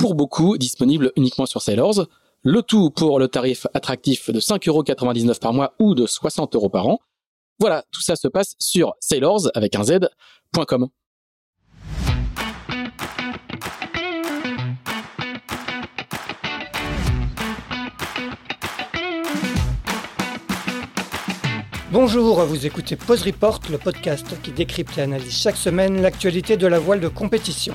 [0.00, 2.06] pour beaucoup disponibles uniquement sur Sailors.
[2.42, 6.88] Le tout pour le tarif attractif de 5,99€ par mois ou de 60 euros par
[6.88, 7.00] an.
[7.58, 10.88] Voilà, tout ça se passe sur sailors avec un z.com.
[21.92, 26.66] Bonjour, vous écoutez Pause Report, le podcast qui décrypte et analyse chaque semaine l'actualité de
[26.66, 27.74] la voile de compétition.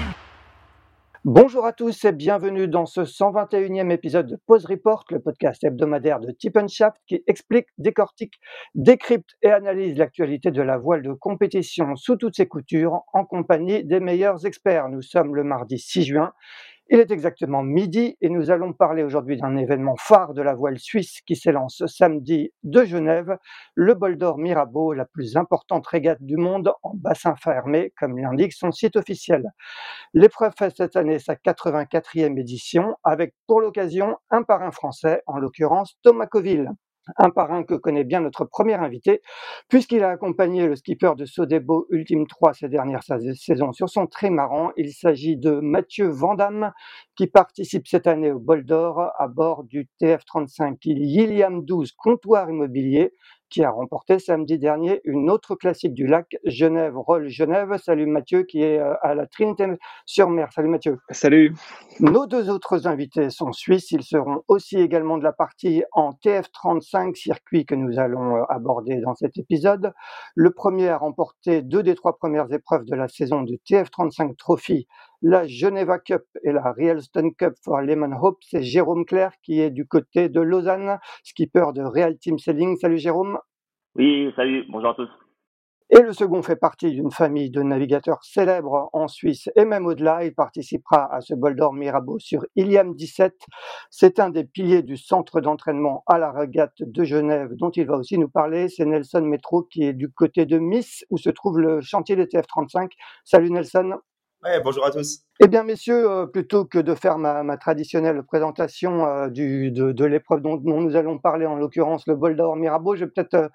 [1.23, 6.19] Bonjour à tous et bienvenue dans ce 121e épisode de Pause Report, le podcast hebdomadaire
[6.19, 8.39] de Tip Shaft qui explique, décortique,
[8.73, 13.83] décrypte et analyse l'actualité de la voile de compétition sous toutes ses coutures en compagnie
[13.83, 14.89] des meilleurs experts.
[14.89, 16.33] Nous sommes le mardi 6 juin
[16.93, 20.77] il est exactement midi et nous allons parler aujourd'hui d'un événement phare de la voile
[20.77, 23.37] suisse qui s'élance samedi de Genève,
[23.75, 28.51] le Bol d'Or Mirabeau, la plus importante régate du monde en bassin fermé, comme l'indique
[28.51, 29.51] son site officiel.
[30.13, 35.97] L'épreuve fait cette année sa 84e édition avec pour l'occasion un parrain français, en l'occurrence
[36.03, 36.71] Thomas Coville
[37.17, 39.21] un parrain que connaît bien notre premier invité,
[39.69, 44.71] puisqu'il a accompagné le skipper de Sodebo Ultime 3 ces dernières saisons sur son trimaran.
[44.77, 46.71] Il s'agit de Mathieu Vandamme,
[47.15, 53.13] qui participe cette année au Bol d'Or à bord du TF35 Iliam 12 Comptoir Immobilier,
[53.51, 57.77] qui a remporté samedi dernier une autre classique du lac, Genève Roll Genève.
[57.77, 60.51] Salut Mathieu qui est euh, à la Trinité-sur-Mer.
[60.53, 60.97] Salut Mathieu.
[61.11, 61.53] Salut.
[61.99, 63.91] Nos deux autres invités sont suisses.
[63.91, 69.01] Ils seront aussi également de la partie en TF35 circuit que nous allons euh, aborder
[69.01, 69.93] dans cet épisode.
[70.33, 74.87] Le premier a remporté deux des trois premières épreuves de la saison du TF35 Trophy
[75.21, 79.71] la Geneva Cup et la Stone Cup for Lemon Hope, c'est Jérôme Claire qui est
[79.71, 82.77] du côté de Lausanne, skipper de Real Team Sailing.
[82.77, 83.37] Salut Jérôme.
[83.95, 85.09] Oui, salut, bonjour à tous.
[85.93, 90.23] Et le second fait partie d'une famille de navigateurs célèbres en Suisse et même au-delà.
[90.23, 93.35] Il participera à ce bol d'or Mirabeau sur Iliam 17.
[93.89, 97.97] C'est un des piliers du centre d'entraînement à la régate de Genève dont il va
[97.97, 98.69] aussi nous parler.
[98.69, 102.25] C'est Nelson Metro qui est du côté de Miss où se trouve le chantier des
[102.25, 102.91] TF35.
[103.25, 103.97] Salut Nelson
[104.63, 105.23] bonjour à tous.
[105.43, 110.59] Eh bien, messieurs, euh, plutôt que de faire ma, traditionnelle présentation euh, de, l'épreuve dont,
[110.63, 113.47] nous allons parler, en l'occurrence le bol d'or Mirabeau, je vais peut-être euh,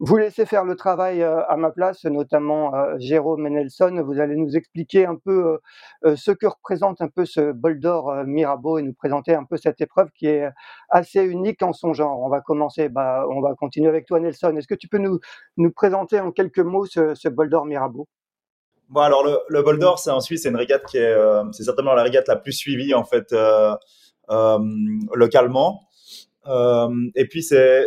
[0.00, 4.02] vous laisser faire le travail à ma place, notamment Jérôme et Nelson.
[4.04, 5.58] Vous allez nous expliquer un peu
[6.04, 9.80] ce que représente un peu ce bol d'or Mirabeau et nous présenter un peu cette
[9.80, 10.48] épreuve qui est
[10.88, 12.20] assez unique en son genre.
[12.20, 14.56] On va commencer, bah, on va continuer avec toi, Nelson.
[14.56, 15.20] Est-ce que tu peux nous,
[15.56, 18.08] nous présenter en quelques mots ce, ce bol d'or Mirabeau?
[18.88, 21.44] Bon, alors le, le Bol d'Or, c'est en Suisse, c'est une régate qui est, euh,
[21.52, 23.74] c'est certainement la régate la plus suivie en fait euh,
[24.30, 24.58] euh,
[25.14, 25.84] localement.
[27.14, 27.86] Et puis c'est,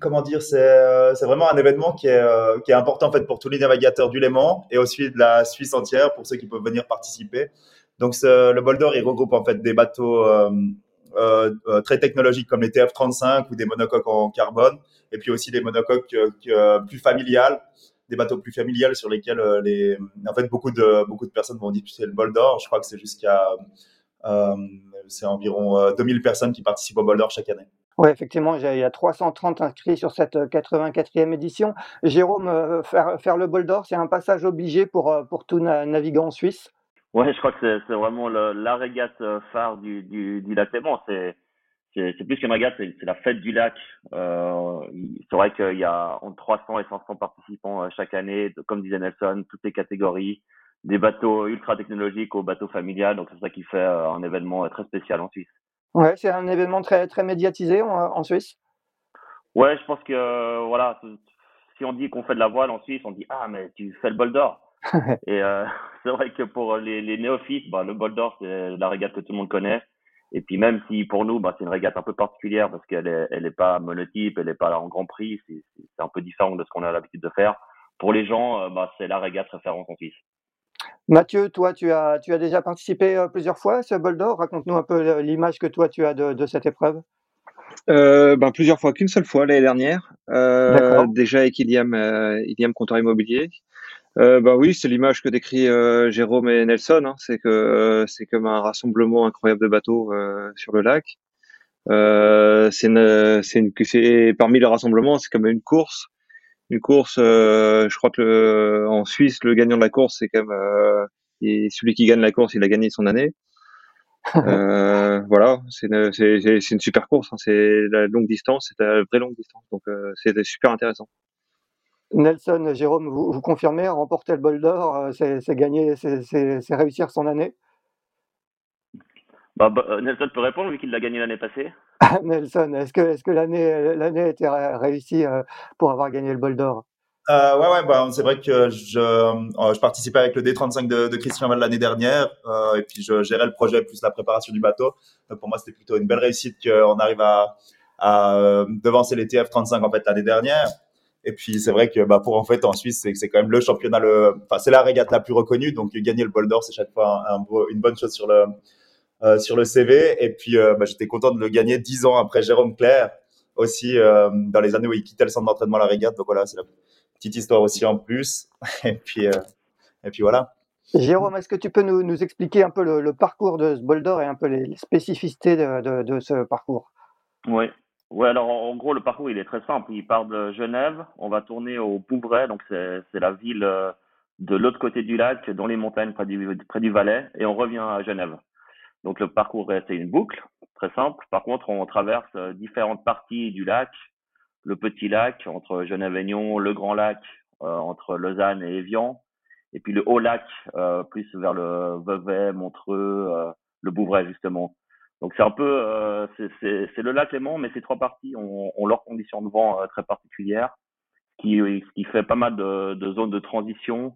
[0.00, 2.24] comment dire, c'est, c'est vraiment un événement qui est,
[2.64, 5.44] qui est important en fait pour tous les navigateurs du Léman et aussi de la
[5.44, 7.50] Suisse entière pour ceux qui peuvent venir participer.
[7.98, 10.24] Donc le Bol d'Or, il regroupe en fait des bateaux
[11.84, 14.78] très technologiques comme les TF35 ou des monocoques en carbone,
[15.12, 16.16] et puis aussi des monocoques
[16.88, 17.60] plus familiales
[18.08, 19.98] des bateaux plus familiales sur lesquels euh, les,
[20.28, 22.58] en fait, beaucoup de, beaucoup de personnes vont disputer le bol d'or.
[22.60, 23.42] Je crois que c'est jusqu'à,
[24.24, 24.56] euh,
[25.08, 27.66] c'est environ 2000 euh, personnes qui participent au bol d'or chaque année.
[27.96, 31.74] Oui, effectivement, il y a 330 inscrits sur cette 84e édition.
[32.02, 36.72] Jérôme, faire, faire le bol d'or, c'est un passage obligé pour, pour tout navigant suisse?
[37.12, 41.00] Oui, je crois que c'est vraiment la régate phare du, du, du lac Léman.
[41.06, 41.36] C'est
[41.94, 43.74] c'est plus qu'une régate, c'est la fête du lac.
[44.12, 44.80] Euh,
[45.30, 48.98] c'est vrai qu'il y a entre 300 et 500 participants euh, chaque année, comme disait
[48.98, 50.42] Nelson, toutes les catégories,
[50.82, 53.16] des bateaux ultra technologiques aux bateaux familiales.
[53.16, 55.48] Donc c'est ça qui fait euh, un événement très spécial en Suisse.
[55.94, 58.56] Ouais, c'est un événement très très médiatisé en, Suisse?
[59.54, 61.00] Ouais, je pense que voilà,
[61.78, 63.96] si on dit qu'on fait de la voile en Suisse, on dit ah mais tu
[64.02, 64.60] fais le bol d'or.
[65.28, 65.40] et
[66.02, 69.20] c'est vrai que pour les, les néophytes, bah, le bol d'or c'est la régate que
[69.20, 69.80] tout le monde connaît.
[70.36, 73.06] Et puis même si pour nous, bah, c'est une régate un peu particulière parce qu'elle
[73.06, 75.62] est, elle est pas monotype, elle est pas en Grand Prix, c'est
[75.98, 77.54] un peu différent de ce qu'on a l'habitude de faire.
[77.98, 80.14] Pour les gens, euh, bah, c'est la régate référence en Suisse.
[81.08, 84.38] Mathieu, toi, tu as, tu as déjà participé euh, plusieurs fois à ce bol d'or?
[84.38, 87.00] Raconte-nous un peu l'image que toi tu as de, de cette épreuve.
[87.88, 90.12] Euh, ben, plusieurs fois, qu'une seule fois l'année dernière.
[90.30, 93.50] Euh, déjà avec Iliam, euh, Iliam Compteur Immobilier.
[94.18, 97.02] Euh, ben oui, c'est l'image que décrit euh, Jérôme et Nelson.
[97.04, 97.14] Hein.
[97.18, 100.12] c'est que euh, c'est comme un rassemblement incroyable de bateaux
[100.56, 101.04] sur le lac.
[101.86, 106.06] c'est une, c'est une, parmi les rassemblements, c'est comme une course.
[106.70, 110.50] Une course, je crois que le, en Suisse, le gagnant de la course, c'est même
[111.42, 113.34] et celui qui gagne la course, il a gagné son année.
[114.36, 117.28] euh, voilà, c'est une, c'est, c'est une super course.
[117.32, 117.36] Hein.
[117.38, 119.64] C'est la longue distance, c'est la vraie longue distance.
[119.70, 121.08] Donc euh, c'est super intéressant.
[122.12, 127.26] Nelson, Jérôme, vous, vous confirmez, remporter le bol d'or, euh, c'est, gagner, c'est, réussir son
[127.26, 127.54] année?
[129.56, 131.72] Bah, bah, euh, Nelson peut répondre vu qu'il l'a gagné l'année passée.
[132.22, 135.24] Nelson, est-ce que, l'année, été réussie
[135.78, 136.84] pour avoir gagné le bol d'or?
[137.30, 141.08] Euh, ouais, ouais, bah, c'est vrai que je, euh, je participais avec le D35 de,
[141.08, 144.52] de Christian Val l'année dernière, euh, et puis je gérais le projet plus la préparation
[144.52, 144.94] du bateau.
[145.30, 147.56] Donc pour moi, c'était plutôt une belle réussite qu'on arrive à,
[147.98, 150.68] à euh, devancer les TF35 en fait l'année dernière.
[151.24, 153.50] Et puis c'est vrai que bah, pour en fait en Suisse, c'est c'est quand même
[153.50, 156.62] le championnat, le, enfin c'est la régate la plus reconnue, donc gagner le bol d'or,
[156.62, 158.44] c'est chaque fois un, une bonne chose sur le
[159.22, 160.16] euh, sur le CV.
[160.22, 163.10] Et puis euh, bah, j'étais content de le gagner dix ans après Jérôme Claire
[163.56, 166.16] aussi dans les années où il quittait le centre d'entraînement la régate.
[166.16, 166.64] Donc voilà, c'est la
[167.24, 168.48] petite histoire aussi en plus.
[168.84, 169.32] Et puis, euh,
[170.04, 170.54] et puis voilà.
[170.94, 174.02] Jérôme, est-ce que tu peux nous, nous expliquer un peu le, parcours de ce bol
[174.02, 176.92] d'or et un peu les, spécificités de, de, de, ce parcours?
[177.46, 177.70] Oui.
[178.10, 179.92] Ouais, alors en, gros, le parcours il est très simple.
[179.92, 183.92] Il part de Genève, on va tourner au Bouvray, donc c'est la ville euh,
[184.38, 187.54] de l'autre côté du lac, dans les montagnes près du, près du Valais, et on
[187.54, 188.36] revient à Genève.
[189.04, 190.42] Donc le parcours c'est une boucle,
[190.74, 191.26] très simple.
[191.30, 193.90] Par contre, on traverse euh, différentes parties du lac,
[194.62, 197.20] le petit lac entre Genève-Aignan, le grand lac
[197.62, 199.20] euh, entre Lausanne et Évian,
[199.72, 200.44] et puis le haut lac
[201.10, 204.76] plus vers le Vevey, Montreux, le Bouvray justement.
[205.20, 209.04] Donc c'est un peu, c'est le lac Léman, mais ces trois parties ont, ont leurs
[209.04, 210.76] conditions de vent très particulières,
[211.38, 211.60] qui,
[211.94, 214.14] qui fait pas mal de, de zones de transition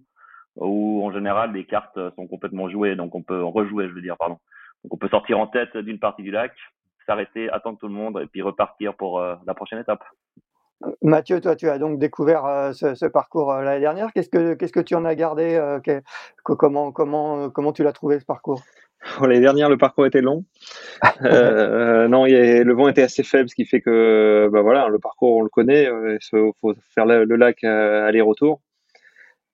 [0.56, 4.16] où en général les cartes sont complètement jouées, donc on peut rejouer, je veux dire,
[4.18, 4.38] pardon.
[4.84, 6.52] Donc on peut sortir en tête d'une partie du lac,
[7.06, 10.04] s'arrêter, attendre tout le monde et puis repartir pour la prochaine étape.
[11.02, 14.12] Mathieu, toi, tu as donc découvert euh, ce, parcours euh, l'année dernière.
[14.12, 15.80] Qu'est-ce que qu'est-ce que tu en as gardé euh,
[16.44, 18.62] Comment comment comment tu l'as trouvé ce parcours?
[19.20, 20.44] L'année dernière, le parcours était long.
[21.22, 25.42] non, le vent était assez faible, ce qui fait que bah voilà, le parcours on
[25.42, 25.84] le connaît.
[25.84, 28.60] Il faut faire le, lac aller-retour.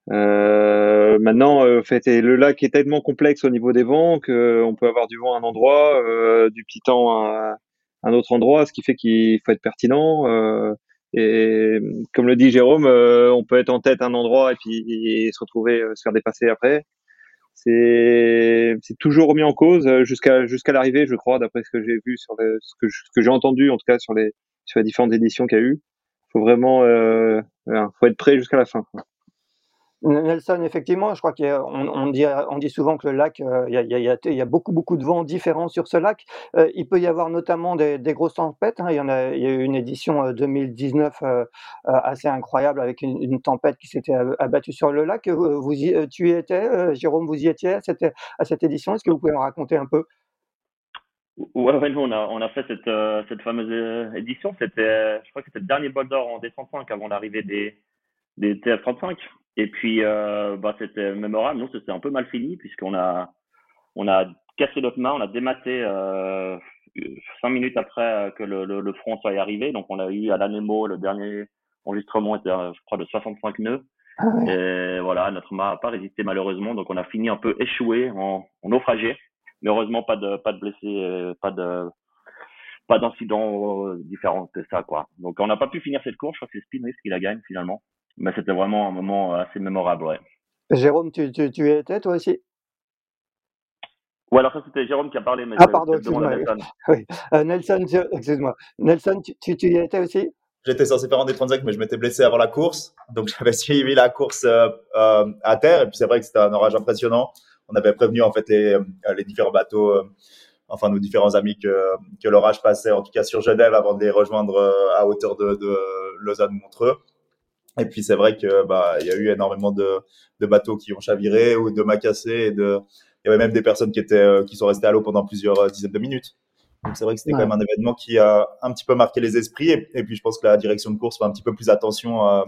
[0.08, 5.18] maintenant, fait, le lac est tellement complexe au niveau des vents qu'on peut avoir du
[5.18, 6.02] vent à un endroit,
[6.50, 7.56] du petit temps à
[8.02, 10.74] un autre endroit, ce qui fait qu'il faut être pertinent.
[11.16, 11.78] Et
[12.12, 15.30] comme le dit Jérôme, euh, on peut être en tête à un endroit et puis
[15.32, 16.84] se retrouver euh, se faire dépasser après.
[17.54, 21.98] C'est toujours remis en cause euh, jusqu'à jusqu'à l'arrivée, je crois, d'après ce que j'ai
[22.04, 24.32] vu sur ce que ce que j'ai entendu en tout cas sur les
[24.66, 25.80] sur les différentes éditions qu'il y a eu.
[26.32, 28.84] Faut vraiment euh, faut être prêt jusqu'à la fin.
[28.92, 29.04] Quoi.
[30.04, 34.44] Nelson, effectivement, je crois qu'on on dit, souvent que le lac, euh, il y, a,
[34.44, 36.24] beaucoup, de vents différents sur ce lac.
[36.56, 38.80] Euh, il peut y avoir notamment des, grosses tempêtes.
[38.80, 38.88] Hein.
[38.90, 41.44] Il, y en a, y a eu une édition 2019 euh,
[41.84, 45.26] assez incroyable avec une, tempête qui s'était abattue sur le lac.
[45.28, 48.94] Vous y, tu y étais, Jérôme, vous y étiez à cette, édition?
[48.94, 50.04] Est-ce que vous pouvez me raconter un peu?
[51.54, 54.54] Ouais, ouais, nous, on a, fait cette, fameuse édition.
[54.58, 57.78] C'était, je crois que c'était le dernier bol d'or en décembre avant l'arrivée des,
[58.36, 59.16] des TF35.
[59.56, 61.60] Et puis, euh, bah, c'était mémorable.
[61.60, 63.30] Nous, c'était un peu mal fini puisqu'on a,
[63.94, 66.56] on a cassé notre main, on a dématé euh,
[67.40, 69.72] cinq minutes après que le, le, front soit arrivé.
[69.72, 71.44] Donc, on a eu à l'ANEMO, le dernier
[71.84, 73.84] enregistrement était, je crois, de 65 nœuds.
[74.18, 76.74] Ah Et voilà, notre main n'a pas résisté malheureusement.
[76.74, 79.16] Donc, on a fini un peu échoué en, en naufragé.
[79.62, 81.88] Mais heureusement, pas de, pas de blessés, pas de,
[82.86, 85.08] pas d'incidents euh, différents que ça, quoi.
[85.18, 86.34] Donc, on n'a pas pu finir cette course.
[86.34, 87.82] Je crois que c'est Spinris qui la gagne finalement.
[88.16, 90.20] Mais c'était vraiment un moment assez mémorable, ouais.
[90.70, 92.40] Jérôme, tu, tu, étais toi aussi?
[94.30, 96.34] Ou alors ça c'était Jérôme qui a parlé, mais ah pardon, excuse-moi.
[96.34, 96.56] Nelson.
[96.88, 97.06] Oui.
[97.32, 98.56] Euh, Nelson, excuse-moi.
[98.78, 100.30] Nelson, tu, tu, tu, y étais aussi?
[100.66, 103.52] J'étais censé faire un des 35, mais je m'étais blessé avant la course, donc j'avais
[103.52, 105.82] suivi la course euh, euh, à terre.
[105.82, 107.32] Et puis c'est vrai que c'était un orage impressionnant.
[107.68, 110.04] On avait prévenu en fait les, euh, les différents bateaux, euh,
[110.68, 114.02] enfin nos différents amis que, que l'orage passait, en tout cas sur Genève, avant de
[114.02, 115.78] les rejoindre à hauteur de, de
[116.20, 116.98] Lausanne-Montreux.
[117.78, 120.00] Et puis c'est vrai que bah il y a eu énormément de,
[120.40, 122.80] de bateaux qui ont chaviré ou de mâts cassés et de
[123.24, 125.24] il y avait même des personnes qui étaient euh, qui sont restées à l'eau pendant
[125.24, 126.36] plusieurs euh, dizaines de minutes.
[126.84, 129.20] Donc c'est vrai que c'était quand même un événement qui a un petit peu marqué
[129.20, 129.70] les esprits.
[129.70, 132.44] Et, puis je pense que la direction de course fait un petit peu plus attention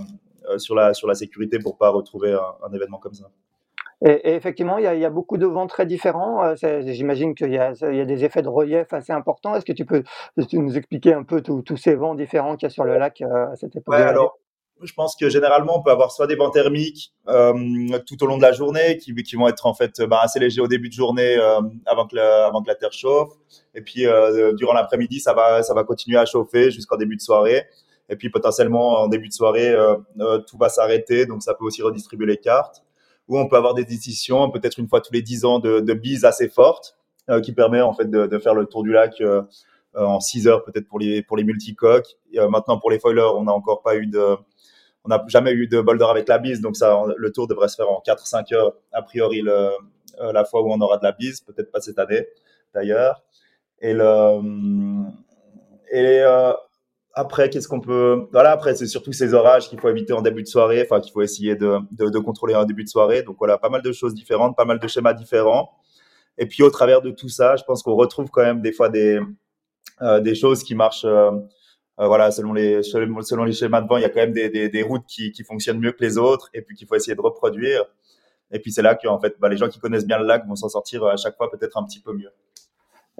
[0.59, 3.31] sur, la, sur la sécurité pour pas retrouver un, événement comme ça.
[4.05, 6.55] Et, effectivement, il y, a, beaucoup de vents très différents.
[6.55, 9.55] J'imagine qu'il y, a des effets de relief assez importants.
[9.55, 10.03] Est-ce que tu peux
[10.53, 13.57] nous expliquer un peu tous ces vents différents qu'il y a sur le lac à
[13.57, 14.37] cette époque alors,
[14.83, 18.37] je pense que généralement, on peut avoir soit des vents thermiques euh, tout au long
[18.37, 20.95] de la journée, qui, qui vont être en fait bah, assez légers au début de
[20.95, 23.31] journée euh, avant, que la, avant que la terre chauffe.
[23.77, 27.21] Et puis euh, durant l'après-midi, ça va, ça va continuer à chauffer jusqu'en début de
[27.21, 27.67] soirée.
[28.09, 31.65] Et puis potentiellement en début de soirée, euh, euh, tout va s'arrêter, donc ça peut
[31.65, 32.83] aussi redistribuer les cartes.
[33.29, 35.95] Ou on peut avoir des décisions, peut-être une fois tous les 10 ans, de, de
[35.95, 36.97] bises assez fortes,
[37.43, 39.21] qui permet en fait de, de, faire le tour du lac
[39.97, 42.07] en 6 heures peut-être pour les pour les multicoques.
[42.49, 44.37] maintenant pour les foilers, on n'a encore pas eu de
[45.07, 47.77] on n'a jamais eu de boulder avec la bise, donc ça, le tour devrait se
[47.77, 49.71] faire en 4-5 heures, a priori, euh,
[50.33, 52.27] la fois où on aura de la bise, peut-être pas cette année
[52.75, 53.23] d'ailleurs.
[53.81, 53.95] Et, et
[56.23, 56.53] euh,
[57.15, 58.29] après, qu'est-ce qu'on peut.
[58.31, 61.13] Voilà, après, c'est surtout ces orages qu'il faut éviter en début de soirée, enfin, qu'il
[61.13, 63.23] faut essayer de, contrôler en début de soirée.
[63.23, 65.71] Donc voilà, pas mal de choses différentes, pas mal de schémas différents.
[66.39, 68.91] Et puis, au travers de tout ça, je pense qu'on retrouve quand même des fois
[68.91, 69.19] des,
[70.03, 71.31] euh, choses qui marchent euh,
[71.99, 74.83] voilà, selon les, selon les schémas de vent, il y a quand même des, des,
[74.83, 77.85] routes qui, qui, fonctionnent mieux que les autres et puis qu'il faut essayer de reproduire.
[78.51, 80.47] Et puis c'est là que en fait, bah, les gens qui connaissent bien le lac
[80.47, 82.31] vont s'en sortir à chaque fois peut-être un petit peu mieux.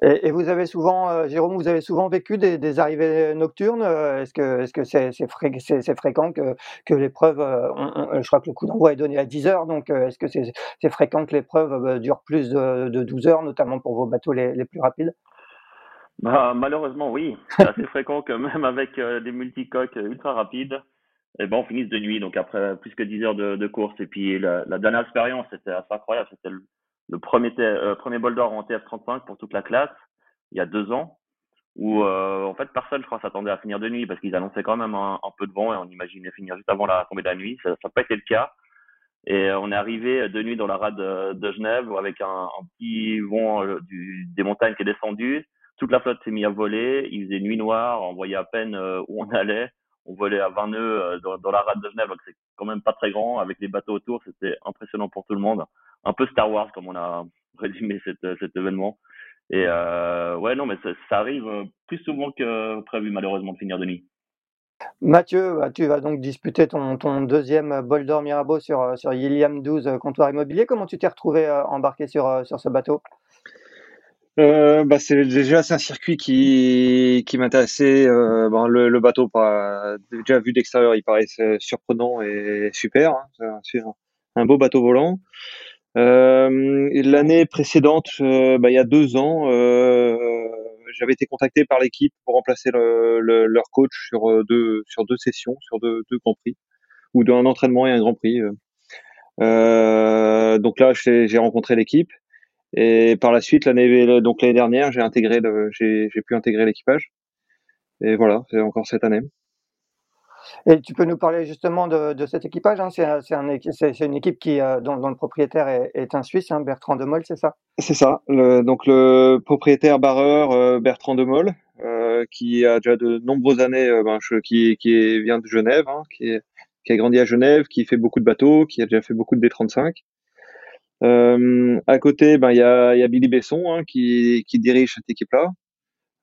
[0.03, 3.81] Et, vous avez souvent, euh, Jérôme, vous avez souvent vécu des, arrivées nocturnes.
[3.81, 5.51] Euh, est-ce que est-ce c'est c'est fré
[5.97, 6.55] fréquent que,
[6.85, 10.19] que l'épreuve, je crois que le coup d'envoi est donné à 10 heures, donc est-ce
[10.19, 14.35] que c'est fréquent que l'épreuve dure plus de, de 12 heures, notamment pour vos bateaux
[14.35, 15.15] les, les plus rapides?
[16.21, 17.37] Bah, malheureusement, oui.
[17.51, 20.81] C'est assez fréquent que même avec euh, des multicoques ultra rapides,
[21.39, 23.99] eh ben, on finisse de nuit, donc après plus que 10 heures de, de course.
[24.01, 26.29] Et puis la, la dernière expérience, c'était assez incroyable.
[26.31, 26.55] C'était
[27.09, 29.91] le, premier, euh, premier bol d'or en TF35 pour toute la classe,
[30.53, 31.19] il y a deux ans,
[31.77, 34.63] où euh, en fait personne, je crois, s'attendait à finir de nuit parce qu'ils annonçaient
[34.63, 37.23] quand même un, un, peu de vent et on imaginait finir juste avant la tombée
[37.23, 37.59] de la nuit.
[37.63, 38.53] Ça n'a pas été le cas.
[39.27, 42.65] Et on est arrivé de nuit dans la rade de, de Genève avec un, un
[42.79, 45.47] petit vent euh, du, des montagnes qui est descendu
[45.77, 47.09] toute la flotte s'est mise à voler.
[47.13, 48.03] Il faisait nuit noire.
[48.03, 49.71] On voyait à peine euh, où on allait.
[50.07, 52.81] On volait à 20 nœuds euh, dans, la rade de Genève, donc c'est quand même
[52.81, 53.39] pas très grand.
[53.39, 55.65] Avec les bateaux autour, c'était impressionnant pour tout le monde.
[56.05, 57.25] Un peu Star Wars, comme on a
[57.59, 58.99] résumé cet, euh, cet événement.
[59.51, 61.45] Et ouais, non, mais ça, arrive
[61.87, 64.05] plus souvent que prévu, malheureusement, de finir de nuit.
[65.01, 69.99] Mathieu, bah, tu vas donc disputer ton, deuxième bol d'or Mirabeau sur, sur Yilliam 12
[70.01, 70.67] comptoir immobilier.
[70.67, 73.03] Comment tu t'es retrouvé embarqué sur ce bateau?
[74.39, 78.07] Euh, bah c'est déjà c'est un circuit qui qui m'intéressait.
[78.07, 83.13] Euh, bon, le, le, bateau, pas déjà vu d'extérieur, il paraissait surprenant et super.
[83.13, 83.81] Hein, c'est
[84.37, 85.21] un, beau bateau volant.
[85.97, 90.17] Euh, L'année précédente, euh, bah, il y a deux ans, euh,
[90.99, 95.07] j'avais été contacté par l'équipe pour remplacer le, le, leur coach sur euh, deux sur
[95.07, 96.57] deux sessions, sur deux, deux grands prix,
[97.15, 98.41] ou d'un entraînement et un grand prix.
[99.39, 102.11] donc là, j'ai rencontré l'équipe.
[102.75, 107.13] Et par la suite, l'année donc l'année dernière, j'ai intégré j'ai pu intégrer l'équipage.
[108.03, 109.21] Et voilà, c'est encore cette année.
[110.67, 113.05] Et tu peux nous parler justement de, de cet équipage hein c'est,
[113.73, 116.97] c'est, une équipe qui, euh, dont, dont, le propriétaire est, est un Suisse, hein, Bertrand
[116.97, 117.55] Demol, c'est ça?
[117.79, 118.23] C'est ça.
[118.29, 121.53] Le, donc le propriétaire barreur euh, Bertrand Demol,
[121.85, 126.03] euh, qui a déjà de nombreuses années, euh, ben, qui, qui vient de Genève, hein,
[126.17, 126.43] qui, est,
[126.85, 129.37] qui a grandi à Genève, qui fait beaucoup de bateaux, qui a déjà fait beaucoup
[129.37, 129.93] de B35.
[131.03, 134.95] Euh, à côté, ben il y a, y a Billy Besson hein, qui, qui dirige
[134.95, 135.51] cette équipe-là.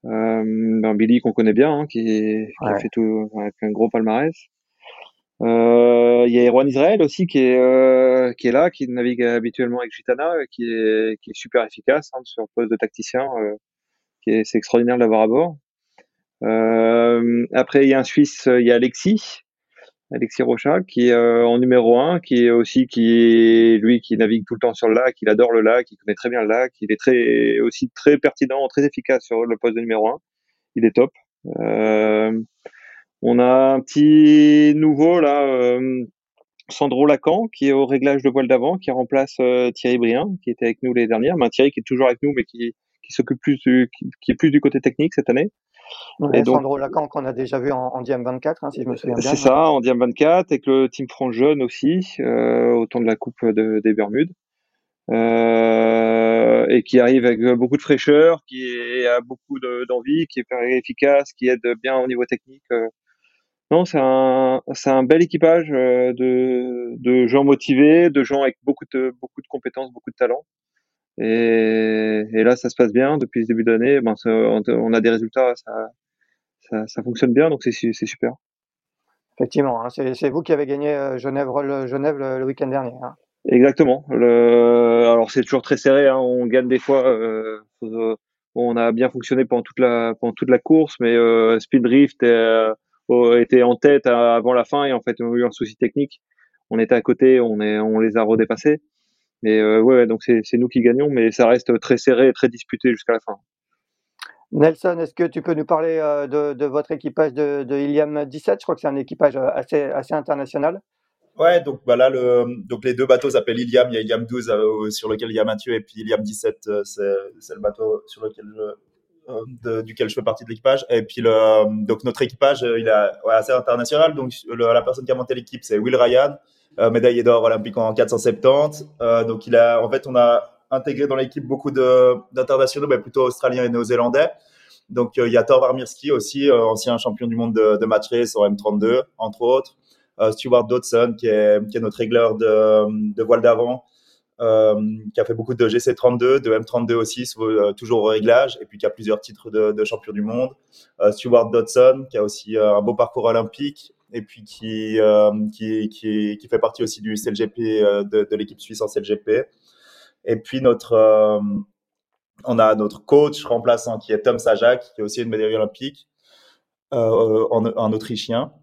[0.05, 0.43] Euh,
[0.81, 4.33] ben Billy qu'on connaît bien, hein, qui, qui a fait tout avec un gros palmarès.
[5.41, 9.23] Euh, il y a Erwan Israël aussi qui est euh, qui est là, qui navigue
[9.23, 13.25] habituellement avec Gitana, qui est qui est super efficace hein, sur le poste de tacticien.
[13.39, 13.55] Euh,
[14.23, 15.57] qui est c'est extraordinaire de l'avoir à bord.
[16.43, 19.42] Euh, après il y a un Suisse, il y a Alexis
[20.11, 24.15] Alexis Rochat, qui est euh, en numéro un, qui est aussi qui est lui qui
[24.17, 26.41] navigue tout le temps sur le lac, il adore le lac, il connaît très bien
[26.41, 30.07] le lac, il est très aussi très pertinent, très efficace sur le poste de numéro
[30.09, 30.19] un.
[30.75, 31.11] Il est top.
[31.59, 32.39] Euh,
[33.21, 36.05] on a un petit nouveau là, euh,
[36.69, 39.35] Sandro Lacan, qui est au réglage de voile d'avant, qui remplace
[39.75, 41.37] Thierry Brien, qui était avec nous les dernières.
[41.37, 44.51] Mais Thierry qui est toujours avec nous, mais qui, qui s'occupe plus qui est plus
[44.51, 45.49] du côté technique cette année.
[46.33, 48.95] Et Sandro Lacan qu'on a déjà vu en, en Diam 24, hein, si je me
[48.95, 49.29] souviens bien.
[49.29, 53.05] C'est ça, en Diam 24, avec le Team France Jeune aussi, euh, au temps de
[53.05, 54.31] la Coupe de, des Bermudes.
[55.11, 59.59] Euh, et qui arrive avec beaucoup de fraîcheur, qui a beaucoup
[59.89, 62.63] d'envie, qui est efficace, qui aide bien au niveau technique.
[62.71, 62.87] Euh.
[63.71, 68.85] Non, c'est un, un bel équipage euh, de, de gens motivés, de gens avec beaucoup
[68.93, 70.45] de, beaucoup de compétences, beaucoup de talent.
[71.19, 74.01] Et, et là, ça se passe bien depuis le début d'année.
[74.01, 75.89] Ben, on a des résultats, ça,
[76.61, 78.33] ça, ça fonctionne bien, donc c'est super.
[79.39, 81.47] Effectivement, hein, c'est vous qui avez gagné euh, Genève,
[81.87, 82.93] Genève le, week-end dernier.
[83.01, 83.15] Hein.
[83.45, 84.05] Exactement.
[84.09, 85.07] Le...
[85.07, 86.07] Alors c'est toujours très serré.
[86.07, 86.17] Hein.
[86.17, 87.05] On gagne des fois.
[87.07, 87.61] Euh,
[88.55, 92.21] on a bien fonctionné pendant toute la pendant toute la course, mais euh, Speed Drift
[92.23, 92.75] euh,
[93.39, 96.21] était en tête avant la fin et en fait on a eu un souci technique.
[96.69, 98.81] On était à côté, on est on les a redépassés.
[99.43, 102.49] Mais euh, ouais, donc c'est nous qui gagnons, mais ça reste très serré et très
[102.49, 103.35] disputé jusqu'à la fin.
[104.53, 108.59] Nelson, est-ce que tu peux nous parler euh, de, votre équipage de, de, Iliam 17
[108.59, 110.79] Je crois que c'est un équipage euh, assez, assez international.
[111.37, 113.87] Ouais, donc bah là, le, donc les deux bateaux s'appellent Iliam.
[113.89, 116.21] Il y a Iliam 12 euh, sur lequel il y a Mathieu, et puis Iliam
[116.21, 120.85] 17, c'est le bateau sur lequel je, duquel je fais partie de l'équipage.
[120.91, 124.13] Et puis le, donc notre équipage, il est assez international.
[124.13, 126.35] Donc la personne qui a monté l'équipe, c'est Will Ryan,
[126.77, 128.87] médaillé d'or olympique en 470.
[129.27, 133.63] donc il a, en fait, on a intégré dans l'équipe beaucoup d'internationaux, mais plutôt australiens
[133.63, 134.29] et néo-zélandais.
[134.89, 137.85] Donc, euh, il y a Thor Varmirski aussi, euh, ancien champion du monde de, de
[137.85, 139.75] match race en M32, entre autres.
[140.19, 143.83] Euh, Stuart Dodson, qui est, qui est notre régleur de, de voile d'avant,
[144.39, 147.23] qui a fait beaucoup de GC32, de M32 aussi,
[147.77, 150.49] toujours au réglage, et puis qui a plusieurs titres de, de champion du monde.
[151.11, 154.99] Stuart Dodson, qui a aussi un beau parcours olympique, et puis qui,
[155.51, 159.47] qui, qui, qui, fait partie aussi du CLGP, de, de l'équipe suisse en CLGP.
[160.25, 161.39] Et puis notre, euh,
[162.45, 166.07] on a notre coach remplaçant qui est Tom Sajak, qui est aussi une médaille olympique,
[166.93, 168.53] euh, un Autrichien.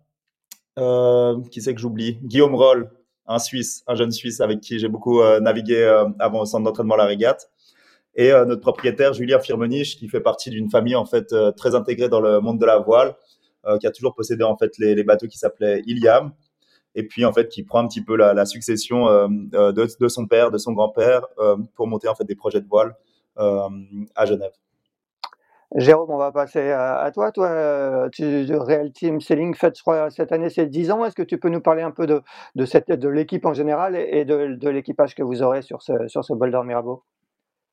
[0.78, 2.18] Euh, qui c'est que j'oublie?
[2.22, 2.90] Guillaume Roll,
[3.26, 6.64] un Suisse, un jeune Suisse avec qui j'ai beaucoup euh, navigué euh, avant au centre
[6.64, 7.50] d'entraînement La Régate.
[8.16, 12.20] Et notre propriétaire Julien Firmenich, qui fait partie d'une famille en fait très intégrée dans
[12.20, 13.14] le monde de la voile,
[13.80, 16.32] qui a toujours possédé en fait les, les bateaux qui s'appelaient Iliam,
[16.94, 19.86] et puis en fait qui prend un petit peu la, la succession euh, euh, de,
[19.98, 22.94] de, son père, de son grand-père euh, pour monter en fait des projets de voile
[23.36, 24.50] à Genève.
[25.76, 27.32] Jérôme, on va passer à, toi.
[27.32, 31.06] Toi, tu, Real Team Sailing Fête, je crois, cette année, c'est 10 ans.
[31.06, 32.20] Est-ce que tu peux nous parler un peu de,
[32.54, 36.06] de, cette, de l'équipe en général et de, de l'équipage que vous aurez sur ce,
[36.08, 37.02] sur ce Boulder Mirabeau?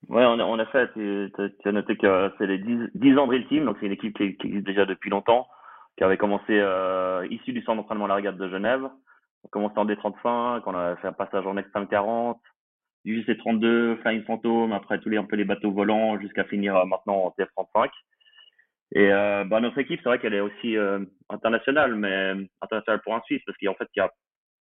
[0.07, 3.17] Oui, on a, on a fait, tu, tu, as noté que c'est les 10, 10
[3.17, 5.47] ans de Real Team, donc c'est une équipe qui, qui, existe déjà depuis longtemps,
[5.97, 8.87] qui avait commencé euh, issue du centre d'entraînement La Régate de Genève,
[9.43, 12.39] on commençait en D35, on a fait un passage en Extreme 40,
[13.05, 16.85] du JC32, Flying Phantom, après tous les un peu les bateaux volants jusqu'à finir euh,
[16.85, 17.89] maintenant en TF35.
[18.95, 23.15] Et euh, bah, notre équipe, c'est vrai qu'elle est aussi euh, internationale, mais internationale pour
[23.15, 24.11] un Suisse, parce qu'en fait, il y a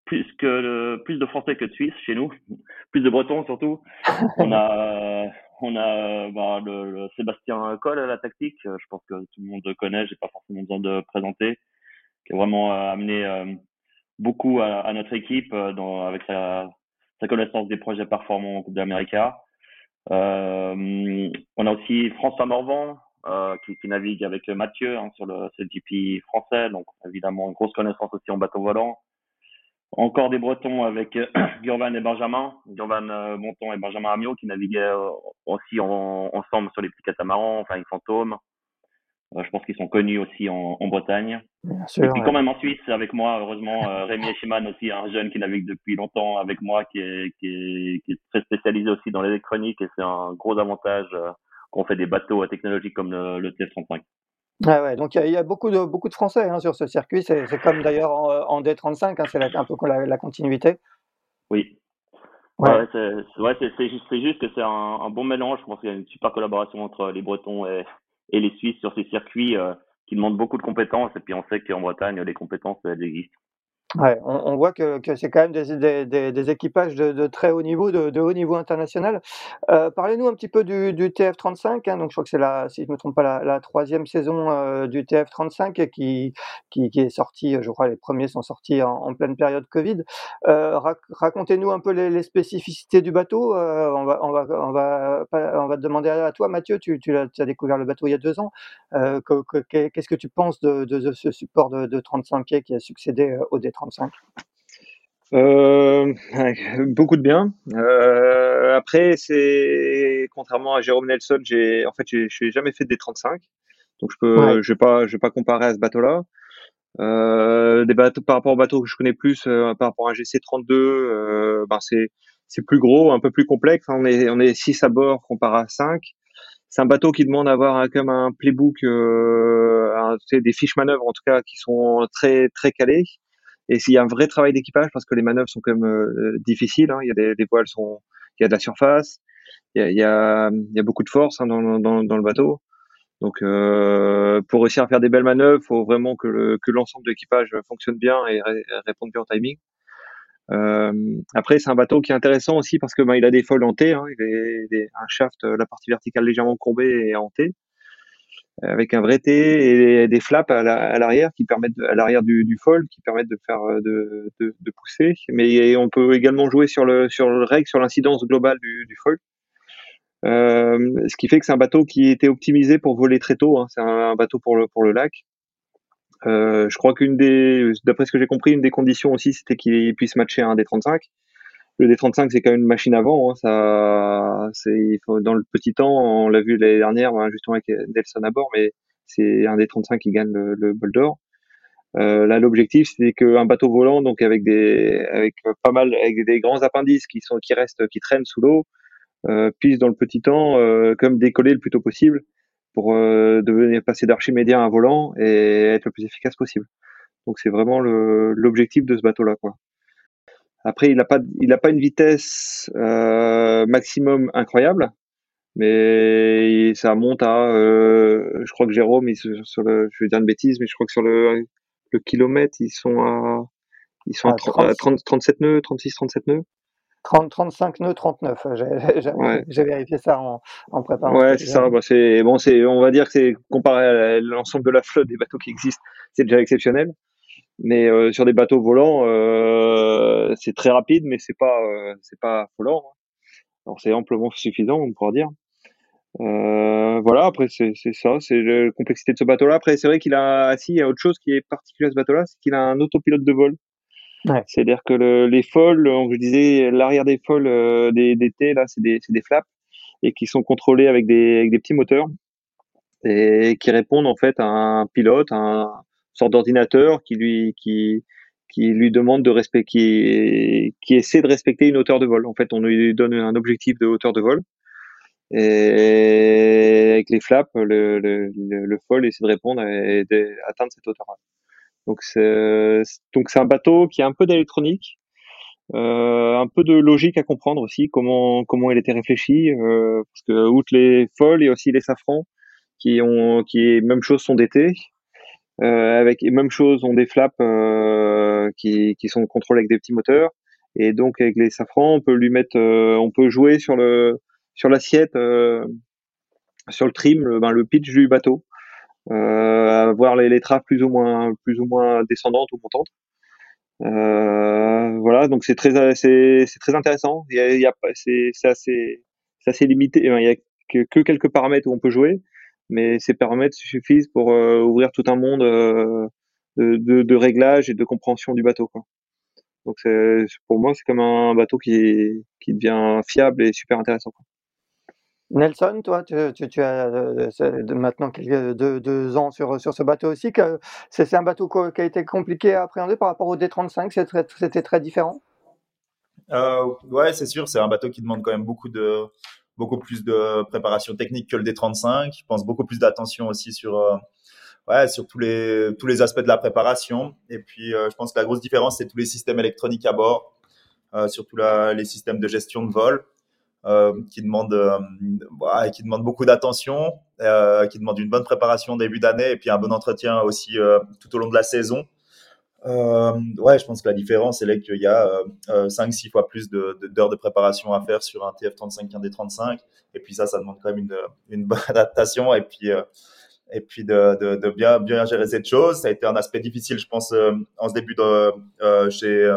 [0.05, 2.33] plus que plus de Français que de Suisses chez nous,
[2.92, 3.83] plus de Bretons surtout.
[4.38, 5.27] On a
[5.62, 9.62] on a bah, le, Sébastien Coll à la tactique, je pense que tout le monde
[9.64, 11.59] le connaît, j'ai pas forcément besoin de présenter,
[12.27, 13.25] qui a vraiment amené
[14.19, 16.69] beaucoup à, à notre équipe euh, dans, avec sa,
[17.21, 19.14] sa, connaissance des projets performants Coupe d'Amérique.
[20.11, 25.51] Euh, on a aussi François Morvan euh, qui, qui, navigue avec Mathieu hein, sur le
[25.57, 28.99] CGP français, donc évidemment une grosse connaissance aussi en bateau volant.
[29.92, 31.16] Encore des Bretons avec
[31.62, 34.92] Gurvan et Benjamin, Gurvan euh, Monton et Benjamin Amiot qui naviguaient
[35.46, 38.37] aussi en, ensemble sur les petits catamarans, enfin les fantômes.
[39.35, 41.40] Euh, je pense qu'ils sont connus aussi en, en Bretagne.
[41.64, 45.31] et puis quand même en Suisse, avec moi, heureusement, euh, Rémi Echiman aussi, un jeune
[45.31, 49.11] qui navigue depuis longtemps avec moi, qui est, qui est, qui est très spécialisé aussi
[49.11, 51.33] dans l'électronique, et c'est un gros avantage euh,
[51.70, 54.01] qu'on fait des bateaux technologiques comme le, le TF35.
[54.64, 56.87] Ah ouais, donc il y, y, a beaucoup de, beaucoup de Français hein, sur ce
[56.87, 60.79] circuit, c'est comme d'ailleurs en, en, D35, hein, c'est un peu la, la continuité.
[61.51, 61.79] Oui,
[62.59, 64.66] Ouais, ouais c'est ouais, juste, juste, que c'est un,
[65.03, 65.59] un, bon mélange.
[65.61, 67.85] Je pense qu'il y a une super collaboration entre les Bretons et,
[68.31, 69.75] et les Suisses sur ces circuits euh,
[70.07, 71.11] qui demandent beaucoup de compétences.
[71.16, 73.37] Et puis on sait qu'en Bretagne, les compétences, elles existent.
[73.94, 78.33] Ouais, on, voit que, c'est quand même des, équipages de, très haut niveau, de, haut
[78.33, 79.22] niveau international.
[79.70, 81.88] Euh, Parlez-nous un petit peu du, du TF35.
[81.88, 84.51] Hein, donc, je crois que c'est la, si je me trompe pas, la, troisième saison
[84.51, 86.35] euh, du TF35 qui,
[86.68, 87.57] qui, est sortie.
[87.61, 90.03] Je crois les premiers sont sortis en, pleine période Covid.
[90.49, 93.55] Euh, Racontez-nous un peu les, spécificités du bateau.
[93.55, 96.81] On va, on va, on va, on va te demander à toi, Mathieu.
[96.81, 98.51] Tu, as, découvert le bateau il y a deux ans.
[98.90, 103.59] Qu'est-ce que tu penses de, ce support de, de 35 pieds qui a succédé au
[103.77, 104.11] D35
[105.33, 106.15] euh,
[106.87, 107.53] beaucoup de bien.
[107.75, 112.97] Euh, après, c'est contrairement à Jérôme Nelson, j'ai en fait, je n'ai jamais fait des
[112.97, 113.41] 35,
[114.01, 116.23] donc je peux, je vais pas, je vais pas comparer à ce bateau-là.
[117.01, 120.15] Euh, des bateaux par rapport au bateau que je connais plus, par rapport à un
[120.15, 122.09] GC32, euh, ben c'est
[122.47, 123.87] c'est plus gros, un peu plus complexe.
[123.89, 126.01] On est on est 6 à bord comparé à 5
[126.69, 131.23] c'est un bateau qui demande d'avoir comme un playbook, un, des fiches manœuvres en tout
[131.27, 133.05] cas qui sont très très calées.
[133.68, 135.85] Et s'il y a un vrai travail d'équipage, parce que les manœuvres sont quand même
[135.85, 136.98] euh, difficiles, hein.
[137.02, 139.20] il y a des, voiles il y a de la surface,
[139.74, 140.50] il y a,
[140.85, 142.61] beaucoup de force hein, dans, le bateau.
[143.20, 147.05] Donc, euh, pour réussir à faire des belles manœuvres, faut vraiment que, le, que l'ensemble
[147.05, 148.40] de l'équipage fonctionne bien et
[148.87, 149.57] réponde bien au timing.
[150.52, 150.92] Euh,
[151.35, 153.64] après, c'est un bateau qui est intéressant aussi parce que ben, il a des foils
[153.64, 157.55] en T, hein, il est, un shaft, la partie verticale légèrement courbée et en T,
[158.62, 162.57] avec un vrai T et des flaps à, l'arrière qui permettent, à l'arrière du, du
[162.59, 165.14] foil, qui permettent de faire de, de, de, pousser.
[165.29, 168.97] Mais on peut également jouer sur le sur le reg, sur l'incidence globale du, du
[169.03, 169.19] foil.
[170.25, 173.59] Euh, ce qui fait que c'est un bateau qui était optimisé pour voler très tôt.
[173.59, 173.66] Hein.
[173.69, 175.12] C'est un, bateau pour le pour le lac.
[176.27, 179.57] Euh, je crois qu'une des, d'après ce que j'ai compris, une des conditions aussi, c'était
[179.57, 180.99] qu'il puisse matcher un D35.
[181.79, 183.31] Le D35, c'est quand même une machine avant.
[183.31, 183.35] Hein.
[183.37, 188.21] Ça, c'est dans le petit temps, on l'a vu l'année dernière, ben, justement avec Nelson
[188.23, 188.73] à bord, mais
[189.07, 191.19] c'est un D35 qui gagne le, le bol d'or.
[191.99, 196.41] Euh, là, l'objectif, c'est qu'un bateau volant, donc avec des, avec pas mal, avec des
[196.41, 198.67] grands appendices qui sont, qui restent, qui traînent sous l'eau,
[199.29, 202.21] euh, puisse dans le petit temps, euh, comme décoller le plus tôt possible
[202.75, 206.67] pour euh, devenir passer d'archimédien à volant et être le plus efficace possible.
[207.27, 209.57] Donc c'est vraiment l'objectif de ce bateau-là, quoi.
[210.66, 214.90] Après, il n'a pas, il a pas une vitesse euh, maximum incroyable,
[215.55, 220.18] mais ça monte à, euh, je crois que Jérôme, il, sur le, je vais dire
[220.18, 221.44] une bêtise, mais je crois que sur le,
[221.92, 223.44] le kilomètre, ils sont à,
[224.07, 226.42] ils sont à, 30, 37 nœuds, 36, 37 nœuds.
[227.05, 228.46] 30, 35 nœuds, 39.
[229.46, 230.40] J'ai vérifié ça en,
[230.72, 231.16] en préparant.
[231.16, 231.70] Ouais, c'est ça.
[231.70, 235.07] Bah, c'est bon, c'est on va dire que c'est comparé à l'ensemble de la flotte
[235.07, 236.92] des bateaux qui existent, c'est déjà exceptionnel.
[237.59, 242.21] Mais euh, sur des bateaux volants, euh, c'est très rapide, mais c'est pas euh, c'est
[242.21, 242.83] pas affolant.
[242.87, 242.92] Hein.
[243.66, 245.29] Alors c'est amplement suffisant, on pourra dire.
[246.21, 249.55] Euh, voilà, après c'est ça, c'est la complexité de ce bateau-là.
[249.57, 251.90] Après c'est vrai qu'il a, assis il y a autre chose qui est particulier à
[251.90, 253.55] ce bateau-là, c'est qu'il a un autopilote de vol.
[254.49, 258.64] C'est-à-dire que le, les folles, je disais, l'arrière des folles euh, des, des T, là,
[258.66, 259.47] c'est des, des flaps
[260.03, 262.07] et qui sont contrôlés avec des, avec des petits moteurs
[263.05, 265.71] et qui répondent en fait à un pilote, à un
[266.16, 268.05] sorte d'ordinateur qui lui, qui,
[268.50, 272.26] qui lui demande de respecter, qui, qui essaie de respecter une hauteur de vol.
[272.26, 274.42] En fait, on lui donne un objectif de hauteur de vol.
[275.33, 281.14] Et avec les flaps, le, le, foil essaie de répondre et d'atteindre cette hauteur-là.
[281.87, 282.83] Donc c'est
[283.14, 284.98] donc c'est un bateau qui a un peu d'électronique,
[285.74, 290.22] euh, un peu de logique à comprendre aussi comment comment il était réfléchi euh, parce
[290.26, 292.24] que outre les folles il y a aussi les safrans
[292.79, 294.74] qui ont qui même chose sont d'été
[295.62, 299.95] euh, avec même chose ont des flaps euh, qui qui sont contrôlés avec des petits
[299.95, 300.31] moteurs
[300.75, 304.21] et donc avec les safrans on peut lui mettre euh, on peut jouer sur le
[304.55, 308.45] sur l'assiette sur le trim le, ben, le pitch du bateau
[309.11, 312.88] avoir les, les traves plus ou moins plus ou moins descendantes ou montantes.
[313.83, 317.25] Euh, voilà, donc c'est très c'est très intéressant.
[317.31, 319.03] Il y a, a c'est assez
[319.40, 320.01] c'est assez limité.
[320.03, 320.35] Il y a
[320.69, 322.23] que, quelques paramètres où on peut jouer,
[322.68, 326.09] mais ces paramètres suffisent pour euh, ouvrir tout un monde euh,
[326.57, 328.68] de, de, de, réglage et de compréhension du bateau.
[328.68, 328.83] Quoi.
[329.66, 329.76] Donc
[330.46, 334.11] pour moi, c'est comme un bateau qui, qui devient fiable et super intéressant.
[334.11, 334.24] Quoi.
[335.31, 336.14] Nelson, toi, tu,
[336.48, 337.31] tu, as euh,
[337.74, 340.33] maintenant quelques, deux, deux, ans sur, sur ce bateau aussi.
[340.33, 344.05] Que, c'est, un bateau qui a été compliqué à appréhender par rapport au D35, c'était
[344.05, 345.20] très, c'était très différent?
[346.31, 349.07] Euh, Ouais, c'est sûr, c'est un bateau qui demande quand même beaucoup, de,
[349.57, 352.19] beaucoup plus de préparation technique que le D35.
[352.19, 353.97] Je pense beaucoup plus d'attention aussi sur, euh,
[354.69, 357.14] ouais, sur tous, les, tous les aspects de la préparation.
[357.31, 359.92] Et puis, euh, je pense que la grosse différence, c'est tous les systèmes électroniques à
[359.92, 360.38] bord,
[361.09, 363.05] surtout la, les systèmes de gestion de vol.
[363.66, 364.79] Euh, qui demande euh,
[365.71, 369.59] qui demande beaucoup d'attention, euh, qui demande une bonne préparation début d'année et puis un
[369.59, 370.57] bon entretien aussi
[371.01, 371.85] tout au long de la saison.
[372.66, 375.09] Ouais, je pense que la différence, c'est qu'il y a
[375.48, 379.59] 5-6 fois plus d'heures de, de, de, préparation à faire sur un TF35 qu'un D35.
[379.94, 380.96] Et puis ça, ça demande quand même une,
[381.31, 382.70] une bonne adaptation et puis,
[383.52, 385.81] et puis de, de, bien, bien gérer cette chose.
[385.81, 387.12] Ça a été un aspect difficile, je pense,
[387.59, 389.37] en ce début de, chez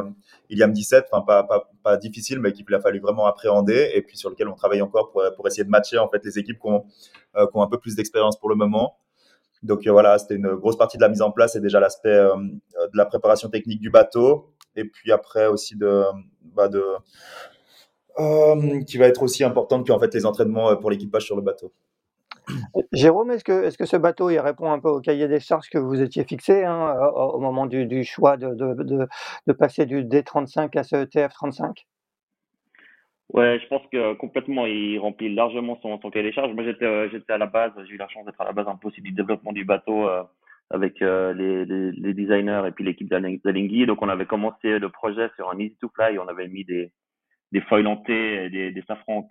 [0.49, 4.17] Iliam 17, enfin pas, pas, pas difficile, mais qu'il a fallu vraiment appréhender et puis
[4.17, 6.67] sur lequel on travaille encore pour, pour essayer de matcher en fait les équipes qui
[6.67, 6.85] ont,
[7.35, 8.97] euh, qui ont un peu plus d'expérience pour le moment.
[9.63, 12.09] Donc euh, voilà, c'était une grosse partie de la mise en place et déjà l'aspect
[12.09, 16.03] euh, de la préparation technique du bateau et puis après aussi de,
[16.55, 16.83] bah de
[18.85, 21.71] qui va être aussi importante que en fait les entraînements pour l'équipage sur le bateau.
[22.91, 25.69] Jérôme, est-ce que, est que ce bateau il répond un peu au cahier des charges
[25.69, 29.07] que vous étiez fixé hein, au moment du, choix de, de,
[29.47, 31.85] de, passer du D35 à ce TF35
[33.29, 36.53] Ouais, je pense que complètement, il remplit largement son, son cahier des.
[36.53, 38.67] Moi, j'étais, euh, j'étais à la base, j'ai eu la chance d'être à la base
[38.67, 40.23] un peu aussi du développement du bateau euh,
[40.71, 43.85] avec euh, les, les, les, designers et puis l'équipe d'Alingui.
[43.85, 46.17] Donc, on avait commencé le projet sur un Easy to Fly.
[46.17, 46.91] On avait mis des,
[47.51, 49.27] des feuilles lentées, des, des safrans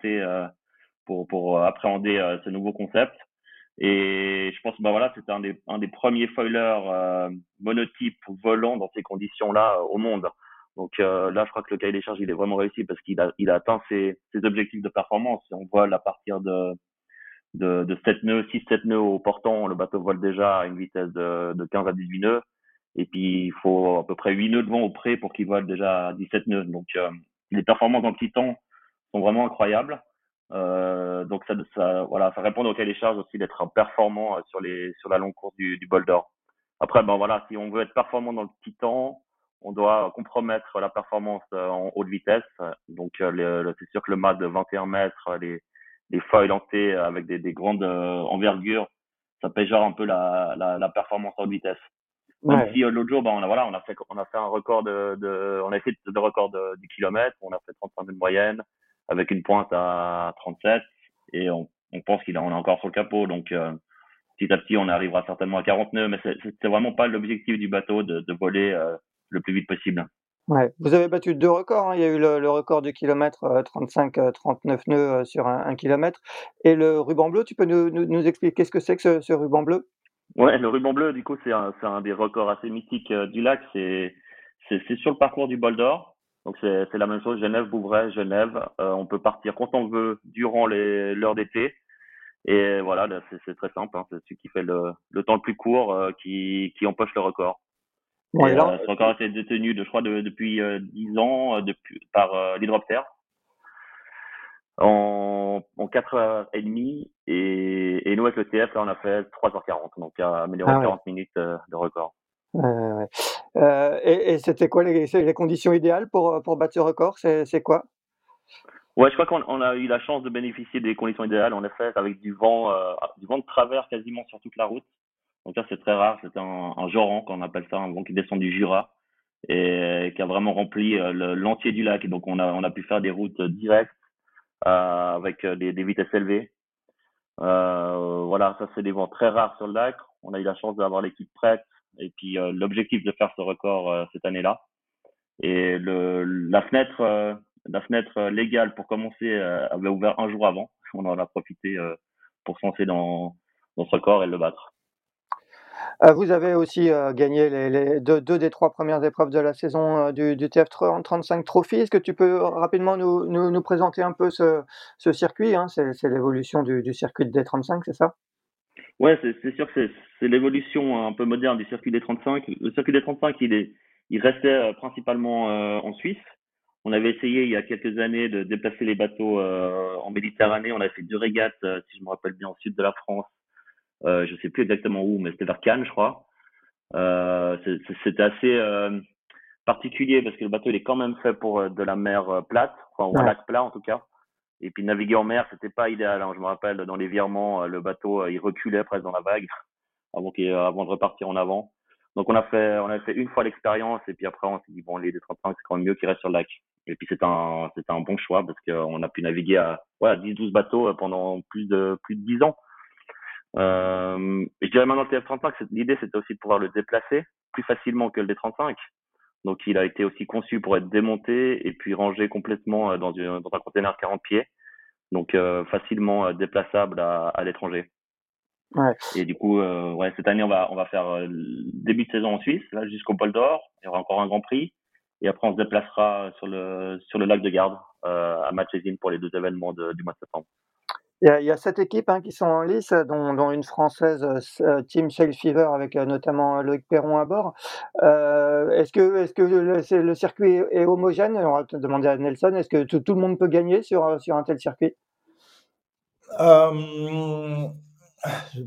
[1.05, 3.15] pour, pour appréhender ce nouveau concept.
[3.79, 7.29] Et je pense bah voilà, c'était un des, un des premiers foilers euh,
[7.61, 10.27] monotypes volants dans ces conditions-là au monde.
[10.79, 13.19] Donc là, je crois que le cahier des charges, il est vraiment réussi parce qu'il
[13.19, 15.43] a, il a atteint ses, objectifs de performance.
[15.45, 16.73] Si on voit à partir de,
[17.53, 21.11] de, de 7 nœuds, 6-7 nœuds au portant, le bateau vole déjà à une vitesse
[21.11, 22.41] de, de 15 à 18 nœuds.
[22.95, 25.47] Et puis, il faut à peu près 8 nœuds de vent au près pour qu'il
[25.47, 26.63] vole déjà à 17 nœuds.
[26.63, 27.09] Donc, euh,
[27.51, 28.55] les performances dans le Titan
[29.11, 30.01] sont vraiment incroyables.
[30.53, 34.41] Euh, donc, ça, ça, voilà, ça répond au cahier des charges aussi d'être performant euh,
[34.45, 36.31] sur, les, sur la longue course du, du bol d'or.
[36.79, 39.21] Après, ben voilà, si on veut être performant dans le Titan,
[39.61, 42.43] on doit compromettre la performance en haute vitesse.
[42.87, 45.61] Donc, c'est sûr que le mât de 21 mètres, les,
[46.09, 48.87] les foils lancés avec des, des grandes envergures,
[49.41, 51.77] ça péjore un peu la, la, la performance en haute vitesse.
[52.43, 54.37] Même si euh, l'autre jour, bah, on a voilà, on a fait on a fait
[54.37, 57.73] un record de, de on a fait de record de, du kilomètre, on a fait
[57.81, 58.61] 35 de moyenne
[59.09, 60.81] avec une pointe à 37
[61.33, 63.73] et on, on pense qu'il on est encore sur le capot donc euh,
[64.37, 68.03] petit à petit on arrivera certainement à 49 mais c'est vraiment pas l'objectif du bateau
[68.03, 68.95] de, de voler euh,
[69.29, 70.07] le plus vite possible.
[70.47, 70.71] Ouais.
[70.79, 71.89] Vous avez battu deux records.
[71.89, 71.95] Hein.
[71.95, 76.19] Il y a eu le, le record du kilomètre, 35-39 nœuds sur un, un, kilomètre.
[76.63, 79.21] Et le ruban bleu, tu peux nous, nous, nous expliquer ce que c'est que ce,
[79.21, 79.87] ce ruban bleu?
[80.35, 83.41] Ouais, le ruban bleu, du coup, c'est un, un, des records assez mythiques euh, du
[83.41, 83.61] lac.
[83.73, 84.13] C'est
[84.97, 86.15] sur le parcours du bol d'or.
[86.45, 88.67] Donc, c'est la même chose, Genève, Bouvray, Genève.
[88.81, 91.75] Euh, on peut partir quand on veut durant l'heure d'été.
[92.45, 93.07] Et voilà,
[93.45, 93.97] c'est très simple.
[93.97, 94.05] Hein.
[94.09, 97.21] C'est celui qui fait le, le, temps le plus court euh, qui, qui empoche le
[97.21, 97.59] record.
[98.33, 100.61] Ouais, et, euh, a été détenu, de, je crois, de, depuis
[100.93, 103.05] 10 ans depuis, par l'hydroptère.
[104.81, 110.17] En, en 4h30 et, et nous avec le TF là on a fait 3h40 donc
[110.21, 112.15] à amélioré ah 40 minutes euh, de record.
[112.55, 113.05] Euh,
[113.57, 117.17] euh, et, et c'était quoi les, les, conditions idéales pour, pour battre ce record?
[117.19, 117.83] C'est quoi?
[118.95, 121.63] Ouais, je crois qu'on on a eu la chance de bénéficier des conditions idéales en
[121.65, 124.85] effet avec du vent euh, du vent de travers quasiment sur toute la route.
[125.49, 128.13] Donc ça c'est très rare, c'était un, un joran qu'on appelle ça, un vent qui
[128.13, 128.93] descend du Jura
[129.47, 132.05] et qui a vraiment rempli l'entier du lac.
[132.05, 133.89] Donc on a on a pu faire des routes directes
[134.67, 136.51] euh, avec euh, des, vitesses élevées.
[137.41, 139.95] Euh, voilà, ça c'est des vents très rares sur le lac.
[140.21, 141.65] On a eu la chance d'avoir l'équipe prête
[141.97, 144.61] et puis l'objectif de faire ce record cette année-là.
[145.41, 150.69] Et la fenêtre, la fenêtre légale pour commencer avait ouvert un jour avant.
[150.93, 151.75] On en a profité
[152.43, 153.35] pour se lancer dans,
[153.77, 154.75] dans ce record et le battre.
[156.03, 159.97] Euh, vous avez aussi euh, gagné les, deux, des trois premières épreuves de la saison
[159.97, 161.75] euh, du, du TF35 Trophy.
[161.75, 164.63] Est-ce que tu peux rapidement nous, présenter un peu ce,
[165.11, 165.67] circuit hein?
[165.67, 168.15] C'est l'évolution du, circuit de D35, c'est ça?
[168.99, 169.89] Ouais, c'est sûr que
[170.19, 172.43] c'est l'évolution un peu moderne du circuit D35.
[172.59, 173.71] Le circuit D35, il, est,
[174.09, 175.45] il restait principalement
[175.83, 176.17] en Suisse.
[176.85, 180.71] On avait essayé il y a quelques années de déplacer les bateaux en Méditerranée.
[180.71, 183.25] On a fait deux régates, si je me rappelle bien, au sud de la France
[184.05, 186.25] euh, je sais plus exactement où, mais c'était vers Cannes, je crois.
[186.95, 187.57] Euh,
[188.03, 188.99] c'était assez euh,
[189.65, 192.27] particulier parce que le bateau il est quand même fait pour euh, de la mer
[192.29, 193.21] euh, plate, enfin ouais.
[193.21, 194.01] un lac plat en tout cas.
[194.61, 196.21] Et puis naviguer en mer, c'était pas idéal.
[196.21, 196.31] Hein.
[196.35, 199.45] Je me rappelle dans les virements, le bateau il reculait presque dans la vague
[200.13, 201.71] avant, avant de repartir en avant.
[202.15, 204.71] Donc on a fait, on a fait une fois l'expérience et puis après on s'est
[204.71, 206.47] dit bon les 235 c'est quand même mieux qu'ils restent sur le lac.
[206.87, 210.15] Et puis c'est un, c'est un bon choix parce qu'on a pu naviguer à, ouais,
[210.17, 212.57] 10-12 bateaux pendant plus de plus de 10 ans.
[213.57, 218.09] Euh, je dirais maintenant le TF35, l'idée c'était aussi de pouvoir le déplacer plus facilement
[218.09, 218.75] que le D35.
[219.45, 223.13] Donc il a été aussi conçu pour être démonté et puis rangé complètement euh, dans,
[223.13, 224.45] une, dans un container 40 pieds,
[225.11, 227.89] donc euh, facilement euh, déplaçable à, à l'étranger.
[228.75, 228.93] Ouais.
[229.15, 231.27] Et du coup, euh, ouais, cette année on va on va faire euh,
[231.73, 233.61] début de saison en Suisse, là jusqu'au Pôle d'Or.
[233.81, 234.73] Il y aura encore un Grand Prix
[235.21, 239.11] et après on se déplacera sur le sur le lac de Garde à Matchesine pour
[239.11, 240.45] les deux événements de, du mois de septembre.
[241.21, 244.25] Il y, a, sept équipes hein, qui sont en lice, dont, une française,
[244.61, 247.53] euh, Team Sail Fever, avec euh, notamment Loïc Perron à bord.
[248.03, 249.01] Euh, est-ce que,
[249.95, 251.35] le, circuit est homogène?
[251.35, 254.43] On va te demander à Nelson, est-ce que tout, le monde peut gagner sur, un
[254.43, 254.95] tel circuit?
[256.39, 257.67] Euh,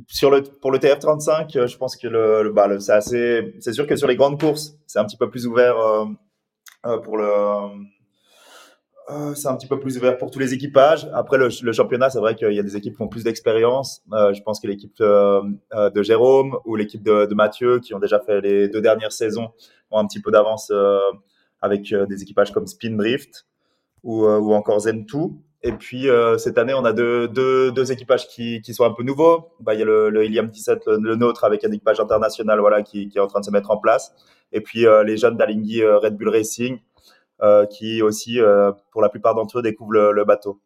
[0.09, 4.09] sur le, pour le TF35, je pense que bah, c'est assez, c'est sûr que sur
[4.09, 5.77] les grandes courses, c'est un petit peu plus ouvert
[6.85, 7.25] euh, pour le
[9.13, 11.09] euh, c'est un petit peu plus ouvert pour tous les équipages.
[11.13, 14.03] Après le, championnat, c'est vrai qu'il y a des équipes qui ont plus d'expérience.
[14.13, 18.21] Euh, je pense que l'équipe de, euh, Jérôme ou l'équipe de, Mathieu, qui ont déjà
[18.21, 19.51] fait les deux dernières saisons,
[19.91, 20.73] ont un petit peu d'avance
[21.61, 23.47] avec des équipages comme Spin Drift
[24.03, 25.33] ou, encore Zen2.
[25.65, 29.51] Et puis cette année, on a deux, équipages qui, sont un peu nouveaux.
[29.61, 32.83] Bah, il y a le, le Ilium 17, le, nôtre, avec un équipage international voilà,
[32.83, 34.15] qui, qui, est en train de se mettre en place.
[34.53, 36.79] Et puis les jeunes d'Alinghi Red Bull Racing,
[37.71, 40.61] qui aussi, euh, pour la plupart d'entre eux, découvrent le, bateau.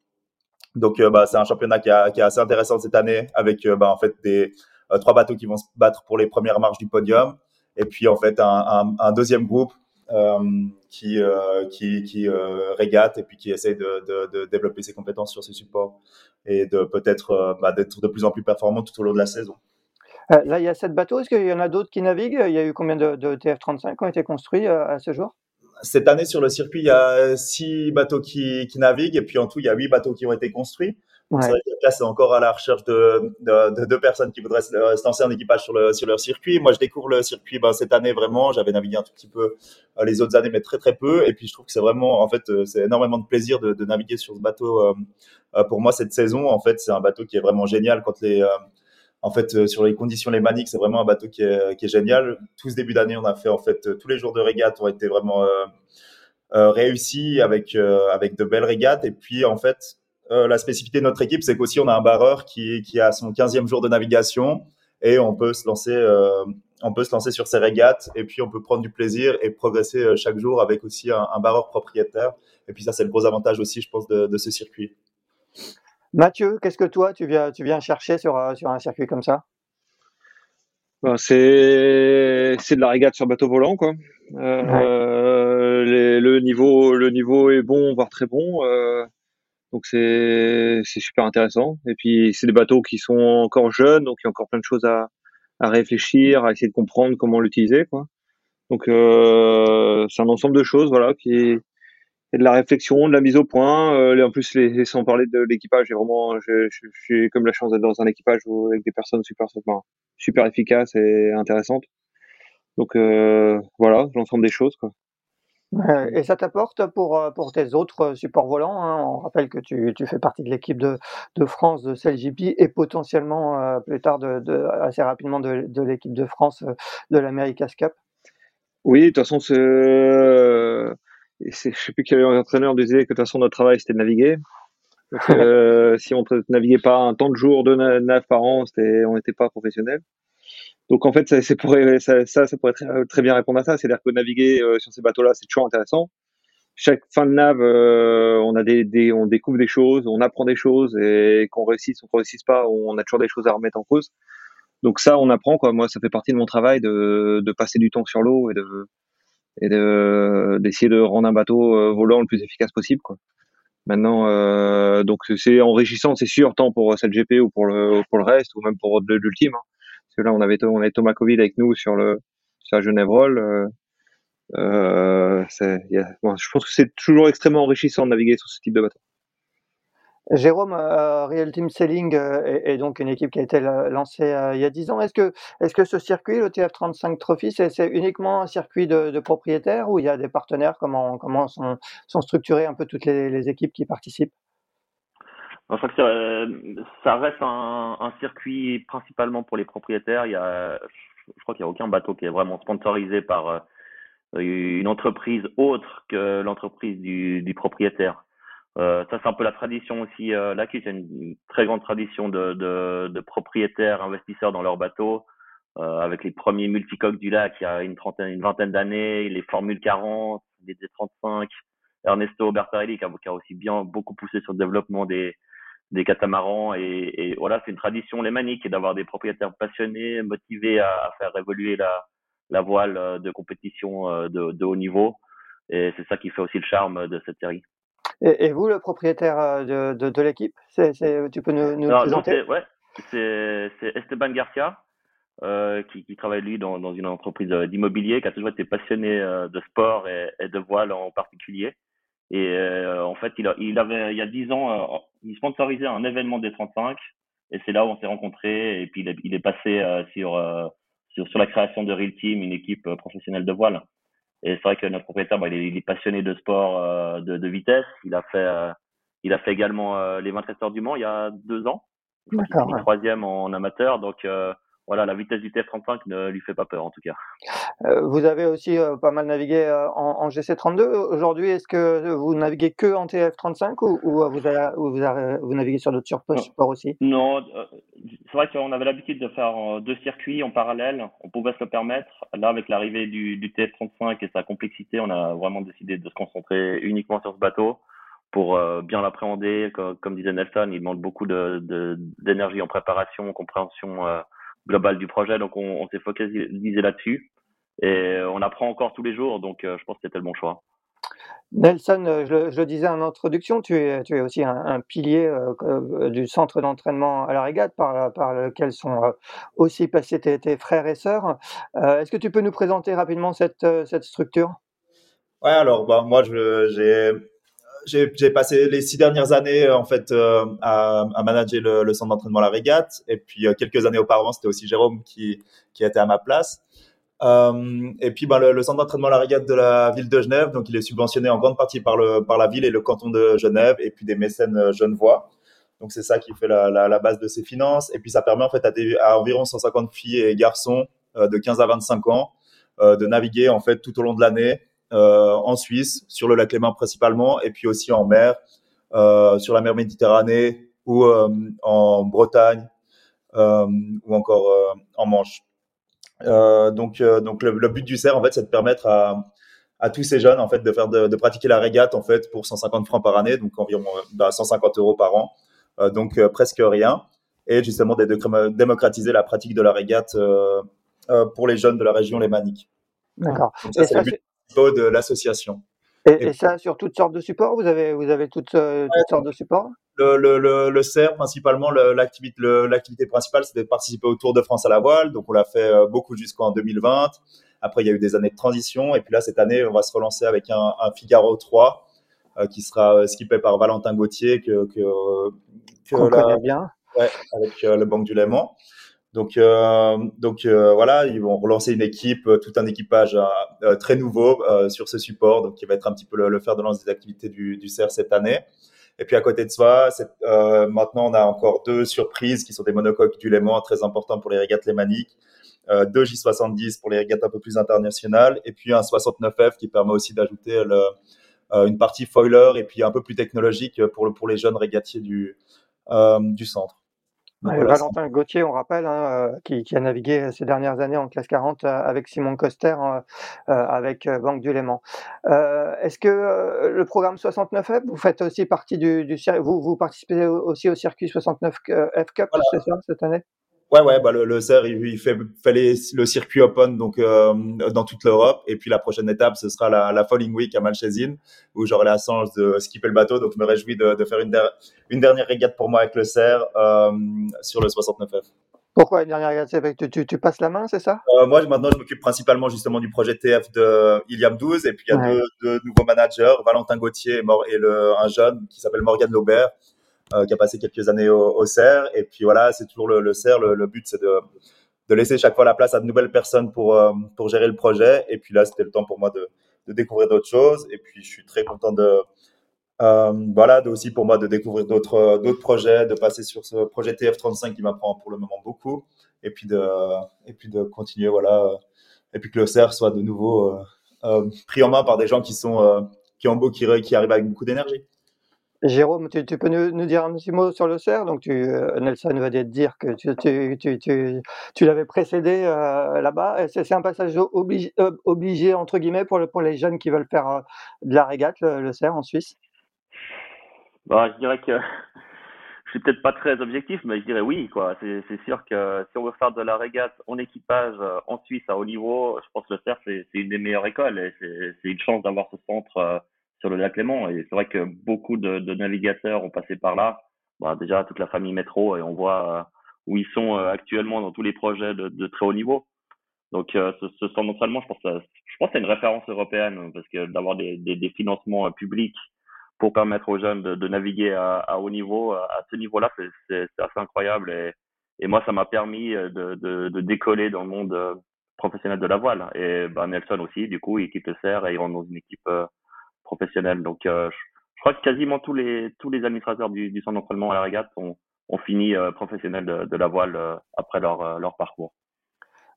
[0.74, 4.14] Donc, bah, c'est un championnat qui, est assez intéressant cette année, avec bah, en fait
[4.22, 4.52] des
[5.00, 7.37] trois bateaux qui vont se battre pour les premières marches du podium,
[7.76, 9.72] et puis en fait un, deuxième groupe
[10.90, 11.18] qui,
[11.70, 12.29] qui
[12.76, 15.98] régate et puis qui essaye de, de, de, développer ses compétences sur ce support
[16.44, 19.26] et de peut-être bah, d'être de plus en plus performant tout au long de la
[19.26, 19.55] saison.
[20.33, 21.20] Euh, là, il y a sept bateaux.
[21.20, 22.44] Est-ce qu'il y en a d'autres qui naviguent?
[22.46, 25.35] Il y a eu combien de, TF35 qui ont été construits euh, à ce jour?
[25.83, 29.47] Cette année, sur le circuit, il y a six bateaux qui, naviguent et puis en
[29.47, 30.97] tout, il y a huit bateaux qui ont été construits.
[31.29, 33.33] Vrai que là, c'est encore à la recherche de,
[33.87, 36.61] deux personnes qui voudraient se, lancer en équipage sur, le, sur leur circuit.
[36.61, 38.53] Moi, je découvre le circuit ben, cette année vraiment.
[38.53, 39.57] J'avais navigué un tout petit peu
[39.99, 41.27] euh, les autres années, mais très très peu.
[41.27, 44.17] Et puis, je trouve que c'est vraiment, en fait, c'est énormément de plaisir de, naviguer
[44.17, 44.97] sur ce bateau.
[45.69, 48.47] pour moi, cette saison, en fait, c'est un bateau qui est vraiment génial quand les
[49.27, 52.39] en fait, euh, sur les conditions lémaniques, c'est vraiment un bateau qui est, génial.
[52.57, 54.87] Tout ce début d'année, on a fait en fait tous les jours de régate ont
[54.87, 55.49] été vraiment euh,
[56.55, 59.05] euh, réussis avec avec de belles régates.
[59.05, 59.97] Et puis en fait,
[60.31, 63.67] la spécificité de notre équipe, c'est qu'aussi on a un barreur qui, a son 15e
[63.67, 64.62] jour de navigation
[65.03, 65.97] et on peut se lancer
[66.83, 69.51] on peut se lancer sur ces régates et puis on peut prendre du plaisir et
[69.51, 72.33] progresser chaque jour avec aussi un, barreur propriétaire.
[72.69, 74.95] Et puis ça, c'est le gros avantage aussi, je pense, de ce circuit.
[76.16, 79.22] Mathieu, qu'est-ce que toi, tu viens, tu viens chercher sur, euh, sur un circuit comme
[79.22, 79.44] ça?
[81.02, 81.37] Ben, c'est,
[82.57, 83.92] de la régate sur bateau volant, quoi.
[84.35, 88.64] Euh, le, niveau, le niveau est bon, voire très bon.
[88.64, 89.05] Euh,
[89.74, 91.76] donc c'est, super intéressant.
[91.87, 94.59] Et puis c'est des bateaux qui sont encore jeunes, donc il y a encore plein
[94.59, 95.09] de choses à,
[95.61, 98.07] à réfléchir, à essayer de comprendre comment l'utiliser, quoi.
[98.70, 101.59] Donc c'est un ensemble de choses, voilà, qui,
[102.33, 103.95] de la réflexion, de la mise au point.
[103.95, 106.35] Euh, en plus, les, sans parler de l'équipage, j'ai vraiment,
[107.09, 109.47] j'ai comme la chance d'être dans un équipage avec des personnes super,
[110.17, 111.85] super efficaces et intéressantes.
[112.77, 114.77] Donc euh, voilà, l'ensemble des choses.
[114.77, 114.93] Quoi.
[116.12, 118.83] Et ça t'apporte pour, euh, pour tes autres supports volants.
[118.83, 119.03] Hein?
[119.03, 120.99] On rappelle que tu, tu fais partie de l'équipe de,
[121.37, 126.12] de, France de CLGP et potentiellement plus tard, de, de, assez rapidement, de, de l'équipe
[126.12, 126.65] de France
[127.11, 127.93] de l'America's Cup.
[128.85, 129.55] Oui, de toute façon, c'est
[131.40, 133.99] et je sais plus quel entraîneur disait que de toute façon notre travail c'était de
[133.99, 134.37] naviguer.
[135.31, 139.14] euh, si on ne naviguait pas un temps de jour de nav par an, on
[139.14, 140.01] n'était pas professionnel.
[140.88, 143.77] Donc en fait, ça, c'est pourrait, ça, ça, pourrait très, très, bien répondre à ça.
[143.77, 146.11] C'est-à-dire que naviguer euh, sur ces bateaux-là, c'est toujours intéressant.
[146.77, 150.44] Chaque fin de nav, euh, on a des, des, on découvre des choses, on apprend
[150.44, 153.53] des choses, et qu'on réussisse ou qu'on réussisse pas, on a toujours des choses à
[153.53, 154.11] remettre en cause.
[154.83, 155.72] Donc ça, on apprend quoi.
[155.72, 158.55] Moi, ça fait partie de mon travail de, de passer du temps sur l'eau et
[158.55, 158.64] de,
[159.62, 163.01] et d'essayer de, rendre un bateau euh, volant le plus efficace possible.
[163.03, 163.16] Quoi.
[163.87, 168.25] Maintenant, euh, donc c'est enrichissant, c'est sûr, tant pour GP ou pour le pour le
[168.25, 169.55] reste, ou même pour l'ultime.
[169.55, 169.64] Hein.
[170.09, 172.19] Parce que là, on avait on avait Thomas Covid avec nous sur le
[172.61, 173.38] sur la Genève Roll.
[173.38, 173.69] Euh,
[174.55, 178.99] euh, je pense que c'est toujours extrêmement enrichissant de naviguer sur ce type de bateau.
[180.33, 184.55] Jérôme, euh, Real Team Selling euh, est, donc une équipe qui a été lancée euh,
[184.55, 185.01] il y a 10 ans.
[185.01, 189.89] Est-ce que, est que ce circuit, le TF35 Trophy, c'est uniquement un circuit de, propriétaires
[189.89, 190.75] ou il y a des partenaires?
[190.81, 194.33] Comment, comment sont, sont structurées un peu toutes les, équipes qui participent?
[195.71, 200.27] Je crois que ça, reste un, circuit principalement pour les propriétaires.
[200.27, 200.81] Il y a,
[201.37, 203.65] je crois qu'il n'y a aucun bateau qui est vraiment sponsorisé par
[204.37, 208.26] une entreprise autre que l'entreprise du propriétaire.
[208.79, 211.83] Euh, ça, c'est un peu la tradition aussi euh, là, qui c'est une très grande
[211.83, 215.25] tradition de, de, de propriétaires investisseurs dans leurs bateaux,
[215.79, 219.29] euh, avec les premiers multicoques du lac il y a une trentaine, une vingtaine d'années,
[219.31, 221.49] les Formule 40, les D35,
[222.05, 225.35] Ernesto Bertarelli qui a, qui a, aussi bien beaucoup poussé sur le développement des,
[225.91, 230.89] des catamarans et, et voilà, c'est une tradition lémanique d'avoir des propriétaires passionnés, motivés à,
[230.89, 232.05] à, faire évoluer la,
[232.51, 235.17] la voile euh, de compétition euh, de, de haut niveau.
[235.71, 237.62] Et c'est ça qui fait aussi le charme de cette série.
[238.22, 240.92] Et, vous, le propriétaire euh, de, de, l'équipe, c'est,
[241.31, 242.42] tu peux nous, nous présenter?
[242.42, 242.62] Ouais,
[243.11, 244.79] c'est, Esteban Garcia,
[245.42, 248.64] euh, qui, qui, travaille lui dans, dans, une entreprise euh, d'immobilier, qui a toujours été
[248.64, 251.74] passionné euh, de sport et, et, de voile en particulier.
[252.31, 256.02] Et en fait, il, a, il avait il y a dix ans, il sponsorisait un
[256.02, 256.96] événement des 35,
[257.52, 258.83] et c'est là où on s'est rencontrés.
[258.83, 259.80] Et puis il est, il est passé
[260.12, 260.32] sur,
[261.11, 263.80] sur sur la création de Real Team, une équipe professionnelle de voile.
[264.47, 267.49] Et c'est vrai que notre propriétaire, bah, il, est, passionné de sport euh, de, de,
[267.49, 267.84] vitesse.
[268.05, 268.72] Il a fait, euh,
[269.24, 271.82] il a fait également euh, les 24 heures du Mans il y a deux ans.
[272.30, 272.68] D'accord.
[272.78, 273.99] Troisième en amateur.
[273.99, 274.24] Donc
[274.87, 277.14] voilà, la vitesse du TF35 ne lui fait pas peur en tout cas.
[278.03, 280.82] vous avez aussi pas mal navigué en, en, GC32.
[280.82, 285.39] Aujourd'hui, est-ce que vous naviguez que en TF35 ou, ou vous, avez, ou vous, avez,
[285.39, 286.09] vous, naviguez sur d'autres
[286.39, 286.97] supports aussi?
[287.01, 287.45] Non,
[288.26, 291.09] c'est vrai qu'on avait l'habitude de faire deux circuits en parallèle.
[291.20, 292.24] On pouvait se le permettre.
[292.34, 296.14] Là, avec l'arrivée du, du, TF35 et sa complexité, on a vraiment décidé de se
[296.14, 297.78] concentrer uniquement sur ce bateau.
[298.30, 299.72] pour bien l'appréhender.
[300.01, 304.07] Comme, disait Nelson, il demande beaucoup d'énergie de, en préparation, en compréhension
[304.67, 305.39] globale du projet.
[305.39, 307.33] Donc, on, on s'est focalisé là-dessus.
[307.83, 309.41] Et on apprend encore tous les jours.
[309.41, 310.62] Donc, je pense que c'était le bon choix.
[311.53, 315.55] Nelson, euh, je, le disais en introduction, tu es, tu es aussi un, pilier euh,
[315.62, 319.01] euh, du centre d'entraînement à la régate par, par lequel sont
[319.57, 321.39] aussi passés tes, frères et sœurs.
[321.75, 324.55] Est-ce que tu peux nous présenter rapidement cette, cette structure?
[325.43, 327.12] Ouais, alors bah, moi, j'ai
[327.87, 332.41] j'ai passé les six dernières années en fait à, à, manager le, le centre d'entraînement
[332.41, 336.18] la régate et puis quelques années auparavant c'était aussi Jérôme qui qui était à ma
[336.18, 336.62] place
[337.22, 340.68] euh, et puis, ben, le, centre d'entraînement La Régate de la ville de Genève, donc
[340.68, 343.39] il est subventionné en grande partie par, le, par la ville et le canton de
[343.39, 345.30] Genève, et puis des mécènes euh, genevois.
[345.80, 347.95] Donc c'est ça qui fait la, la, la, base de ses finances.
[347.95, 351.28] Et puis ça permet en fait à, des, à environ 150 filles et garçons euh,
[351.28, 352.32] de 15 à 25 ans
[352.80, 354.59] euh, de naviguer en fait tout au long de l'année euh,
[354.93, 358.37] en Suisse, sur le lac Léman principalement, et puis aussi en mer,
[359.39, 362.68] sur la mer Méditerranée ou en Bretagne
[363.34, 365.43] ou encore en Manche.
[366.22, 369.32] Euh, donc, euh, donc le, le, but du CERF, en fait, c'est de permettre à,
[369.78, 372.30] à tous ces jeunes, en fait, de faire de, de, pratiquer la régate, en fait,
[372.30, 373.84] pour 150 francs par année, donc environ
[374.14, 375.30] bah, 150 euros par an,
[375.80, 377.03] euh, donc presque rien,
[377.47, 378.05] et justement de,
[378.49, 380.16] démocratiser la pratique de la régate
[381.34, 382.68] pour les jeunes de la région lémanique.
[383.18, 383.53] D'accord.
[383.72, 384.03] ça,
[384.55, 385.62] de l'association.
[386.09, 389.26] Et, et, ça sur toutes sortes de supports Vous avez, vous avez toutes, toutes sortes
[389.26, 389.70] de supports?
[389.99, 394.42] Le, le, le, le CER, principalement, l'activité, l'activité principale, c'était de participer au Tour de
[394.42, 395.11] France à la voile.
[395.12, 397.12] Donc, on l'a fait euh, beaucoup jusqu'en 2020.
[397.62, 398.94] Après, il y a eu des années de transition.
[398.94, 401.86] Et puis là, cette année, on va se relancer avec un, un Figaro 3
[402.36, 405.30] euh, qui sera euh, skippé par Valentin Gauthier, que, que,
[405.88, 406.68] que on connaît bien.
[406.99, 408.55] Ouais, avec le Banque du Léman.
[409.17, 409.99] Donc, euh,
[410.45, 413.19] euh, voilà, ils vont relancer une équipe, tout un équipage
[413.81, 416.62] très nouveau sur ce support, donc qui va être un petit peu le, fer de
[416.62, 418.41] lance des activités du, du CER cette année.
[418.99, 419.51] Et puis à côté de
[420.25, 424.19] euh, maintenant on a encore deux surprises qui sont des monocoques du Léman très importants
[424.19, 425.17] pour les régates lémaniques.
[425.69, 429.69] Euh, deux J70 pour les régates un peu plus internationales et puis un 69F qui
[429.69, 434.12] permet aussi d'ajouter euh, une partie foiler et puis un peu plus technologique pour, le,
[434.12, 435.03] pour les jeunes régatiers
[435.91, 436.86] euh, du centre.
[437.47, 441.26] Valentin Gauthier, on rappelle, hein, euh, qui, qui, a navigué ces dernières années en classe
[441.26, 443.01] 40 euh, avec Simon Coster, euh,
[443.47, 444.82] avec Banque du Léman.
[445.24, 450.68] Est-ce que le programme 69F, vous faites aussi partie du, du vous, vous participez aussi
[450.68, 453.22] au circuit 69F Cup, c'est ça, cette année?
[453.73, 457.35] Ouais, ouais, bah le, le CER, il, fait, fait le circuit open donc euh,
[457.73, 458.43] dans toute l'Europe.
[458.47, 461.17] Et puis la prochaine étape, ce sera la, la Falling Week à Malchesine,
[461.55, 463.19] où j'aurai la chance de skipper le bateau.
[463.19, 464.39] Donc je me réjouis de, de faire une,
[464.91, 466.93] une dernière régate pour moi avec le CER euh,
[467.43, 468.31] sur le 69F.
[468.73, 469.77] Pourquoi une dernière régate?
[469.77, 471.01] Tu, tu, tu, passes la main, c'est ça?
[471.19, 474.64] Euh, Moi, maintenant, je m'occupe principalement justement du projet TF de Iliam 12.
[474.67, 478.07] Et puis il y a deux, deux, nouveaux managers, Valentin Gauthier et, et le, un
[478.07, 479.49] jeune qui s'appelle Morgan Laubert
[480.26, 481.88] qui a passé quelques années au, au CERF.
[481.94, 483.40] Et puis voilà, c'est toujours le, le CERF.
[483.40, 486.92] Le, but, c'est de, laisser chaque fois la place à de nouvelles personnes pour, euh,
[487.16, 488.04] pour gérer le projet.
[488.09, 489.28] Et puis là, c'était le temps pour moi de,
[489.72, 490.66] découvrir d'autres choses.
[490.70, 492.00] Et puis, je suis très content de,
[492.82, 496.92] euh, voilà, aussi pour moi de découvrir d'autres d'autres projets, de passer sur ce projet
[496.92, 498.86] TF35 qui m'apprend pour le moment beaucoup,
[499.22, 499.61] et puis de
[500.26, 501.59] et puis de continuer, voilà,
[502.14, 503.62] et puis que le CERF soit de nouveau euh,
[504.04, 505.80] euh, pris en main par des gens qui sont euh,
[506.18, 507.84] qui ont beau qui arrivent avec beaucoup d'énergie.
[508.62, 511.04] Jérôme, tu, peux nous, dire un petit mot sur le CERF?
[511.04, 512.94] Donc, euh, Nelson va te dire que
[514.54, 516.48] tu, l'avais précédé euh, là-bas.
[516.48, 520.42] C'est un passage obligé, euh, obligé, entre guillemets, pour, les jeunes qui veulent faire
[520.82, 522.36] de la régate, le, le en Suisse?
[523.86, 524.59] Bah, Je dirais que
[525.66, 527.50] je suis peut-être pas très objectif, mais je dirais oui.
[527.80, 530.76] C'est sûr que si on veut faire de la régate en équipage
[531.07, 534.12] en Suisse à haut niveau, je pense que le CERF, c'est une des meilleures écoles.
[534.20, 536.02] C'est une chance d'avoir ce centre
[536.41, 537.09] sur le lac Léman.
[537.09, 540.01] Et c'est vrai que beaucoup de, de, navigateurs ont passé par là.
[540.41, 542.43] Bah, déjà, toute la famille métro, et on voit euh,
[542.87, 545.66] où ils sont euh, actuellement dans tous les projets de, de très haut niveau.
[546.32, 549.87] Donc, euh, ce, ce centre d'entraînement, je pense, je pense c'est une référence européenne parce
[549.89, 551.97] que d'avoir des, des, des, financements publics
[552.59, 555.91] pour permettre aux jeunes de, de naviguer à, à, haut niveau, à ce niveau-là,
[556.28, 557.30] c'est assez incroyable.
[557.30, 557.53] Et,
[558.01, 561.01] et moi, ça m'a permis de, de, de, décoller dans le monde
[561.39, 562.30] professionnel de la voile.
[562.34, 564.97] Et ben, Nelson aussi, du coup, il quitte le CER et il rentre dans une
[564.97, 565.28] équipe
[566.07, 566.62] professionnel.
[566.62, 570.34] Donc, euh, je, crois que quasiment tous les tous les administrateurs du, centre d'entraînement à
[570.34, 570.96] la régate ont,
[571.44, 574.72] fini euh, professionnels de, la voile euh, après leur, leur parcours.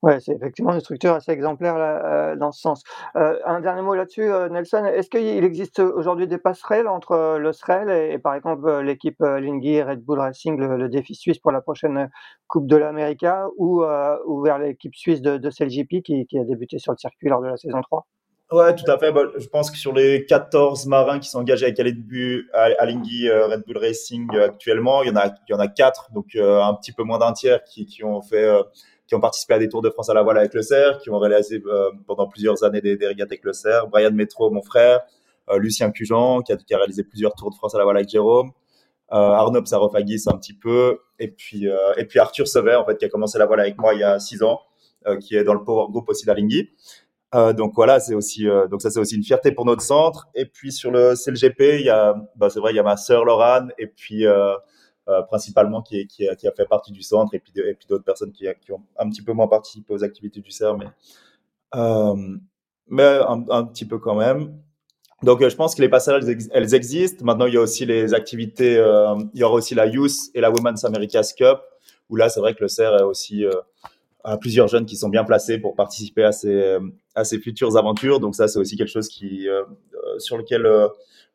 [0.02, 2.84] Ouais, c'est effectivement une structure assez exemplaire dans ce sens.
[3.16, 4.86] un dernier mot là-dessus, Nelson.
[4.86, 10.02] Est-ce qu'il existe aujourd'hui des passerelles entre le SREL et, par exemple l'équipe Lingui Red
[10.06, 12.10] Bull Racing, le, défi suisse pour la prochaine
[12.48, 13.84] Coupe de l'América, ou,
[14.42, 15.50] vers l'équipe suisse de, de
[16.00, 18.08] qui, qui, a débuté sur le circuit lors de la saison 3
[18.52, 19.12] Ouais, tout à fait.
[19.12, 23.78] Bah, je pense que sur les 14 marins qui sont engagés avec Alinghi Red Bull
[23.78, 27.04] Racing actuellement, il y en a, il y en a quatre, donc un petit peu
[27.04, 28.50] moins d'un tiers qui, qui ont fait
[29.10, 31.10] qui ont participé à des Tours de France à la voile avec le CERF, qui
[31.10, 33.90] ont réalisé euh, pendant plusieurs années des, des régates avec le CERF.
[33.90, 35.02] Brian Metro, mon frère,
[35.50, 37.98] euh, Lucien Cujan, qui a, qui a, réalisé plusieurs Tours de France à la voile
[37.98, 38.52] avec Jérôme.
[39.12, 41.66] Euh, Arnaud Psarofagis un petit peu, et puis
[41.98, 44.04] et puis Arthur Sever en fait qui a commencé la voile avec moi il y
[44.04, 44.60] a six ans,
[45.22, 46.70] qui est dans le Power Group aussi d'Alinghi.
[47.36, 50.28] Euh, donc voilà, c'est aussi donc ça c'est aussi une fierté pour notre centre.
[50.36, 52.98] Et puis sur le CLGP, il y a bah, c'est vrai il y a ma
[52.98, 54.26] sœur Laurane et puis
[55.10, 57.52] euh, principalement qui, a, fait partie du centre et puis,
[57.90, 60.86] d'autres personnes qui, ont un petit peu moins participé aux activités du CERF, mais,
[61.74, 62.38] euh,
[62.88, 64.56] mais un, petit peu quand même.
[65.24, 67.26] Donc, euh, je pense que les passerelles, elles existent.
[67.26, 70.42] Maintenant, il y a aussi les activités, euh, il y aura aussi la Youth et
[70.42, 71.60] la Women's America's Cup,
[72.10, 73.46] où là, c'est vrai que le CERF a aussi
[74.26, 76.78] euh, a plusieurs jeunes qui sont bien placés pour participer à ces,
[77.16, 78.20] à ces futures aventures.
[78.20, 79.48] Donc, ça, c'est aussi quelque chose qui,
[80.18, 80.68] sur lequel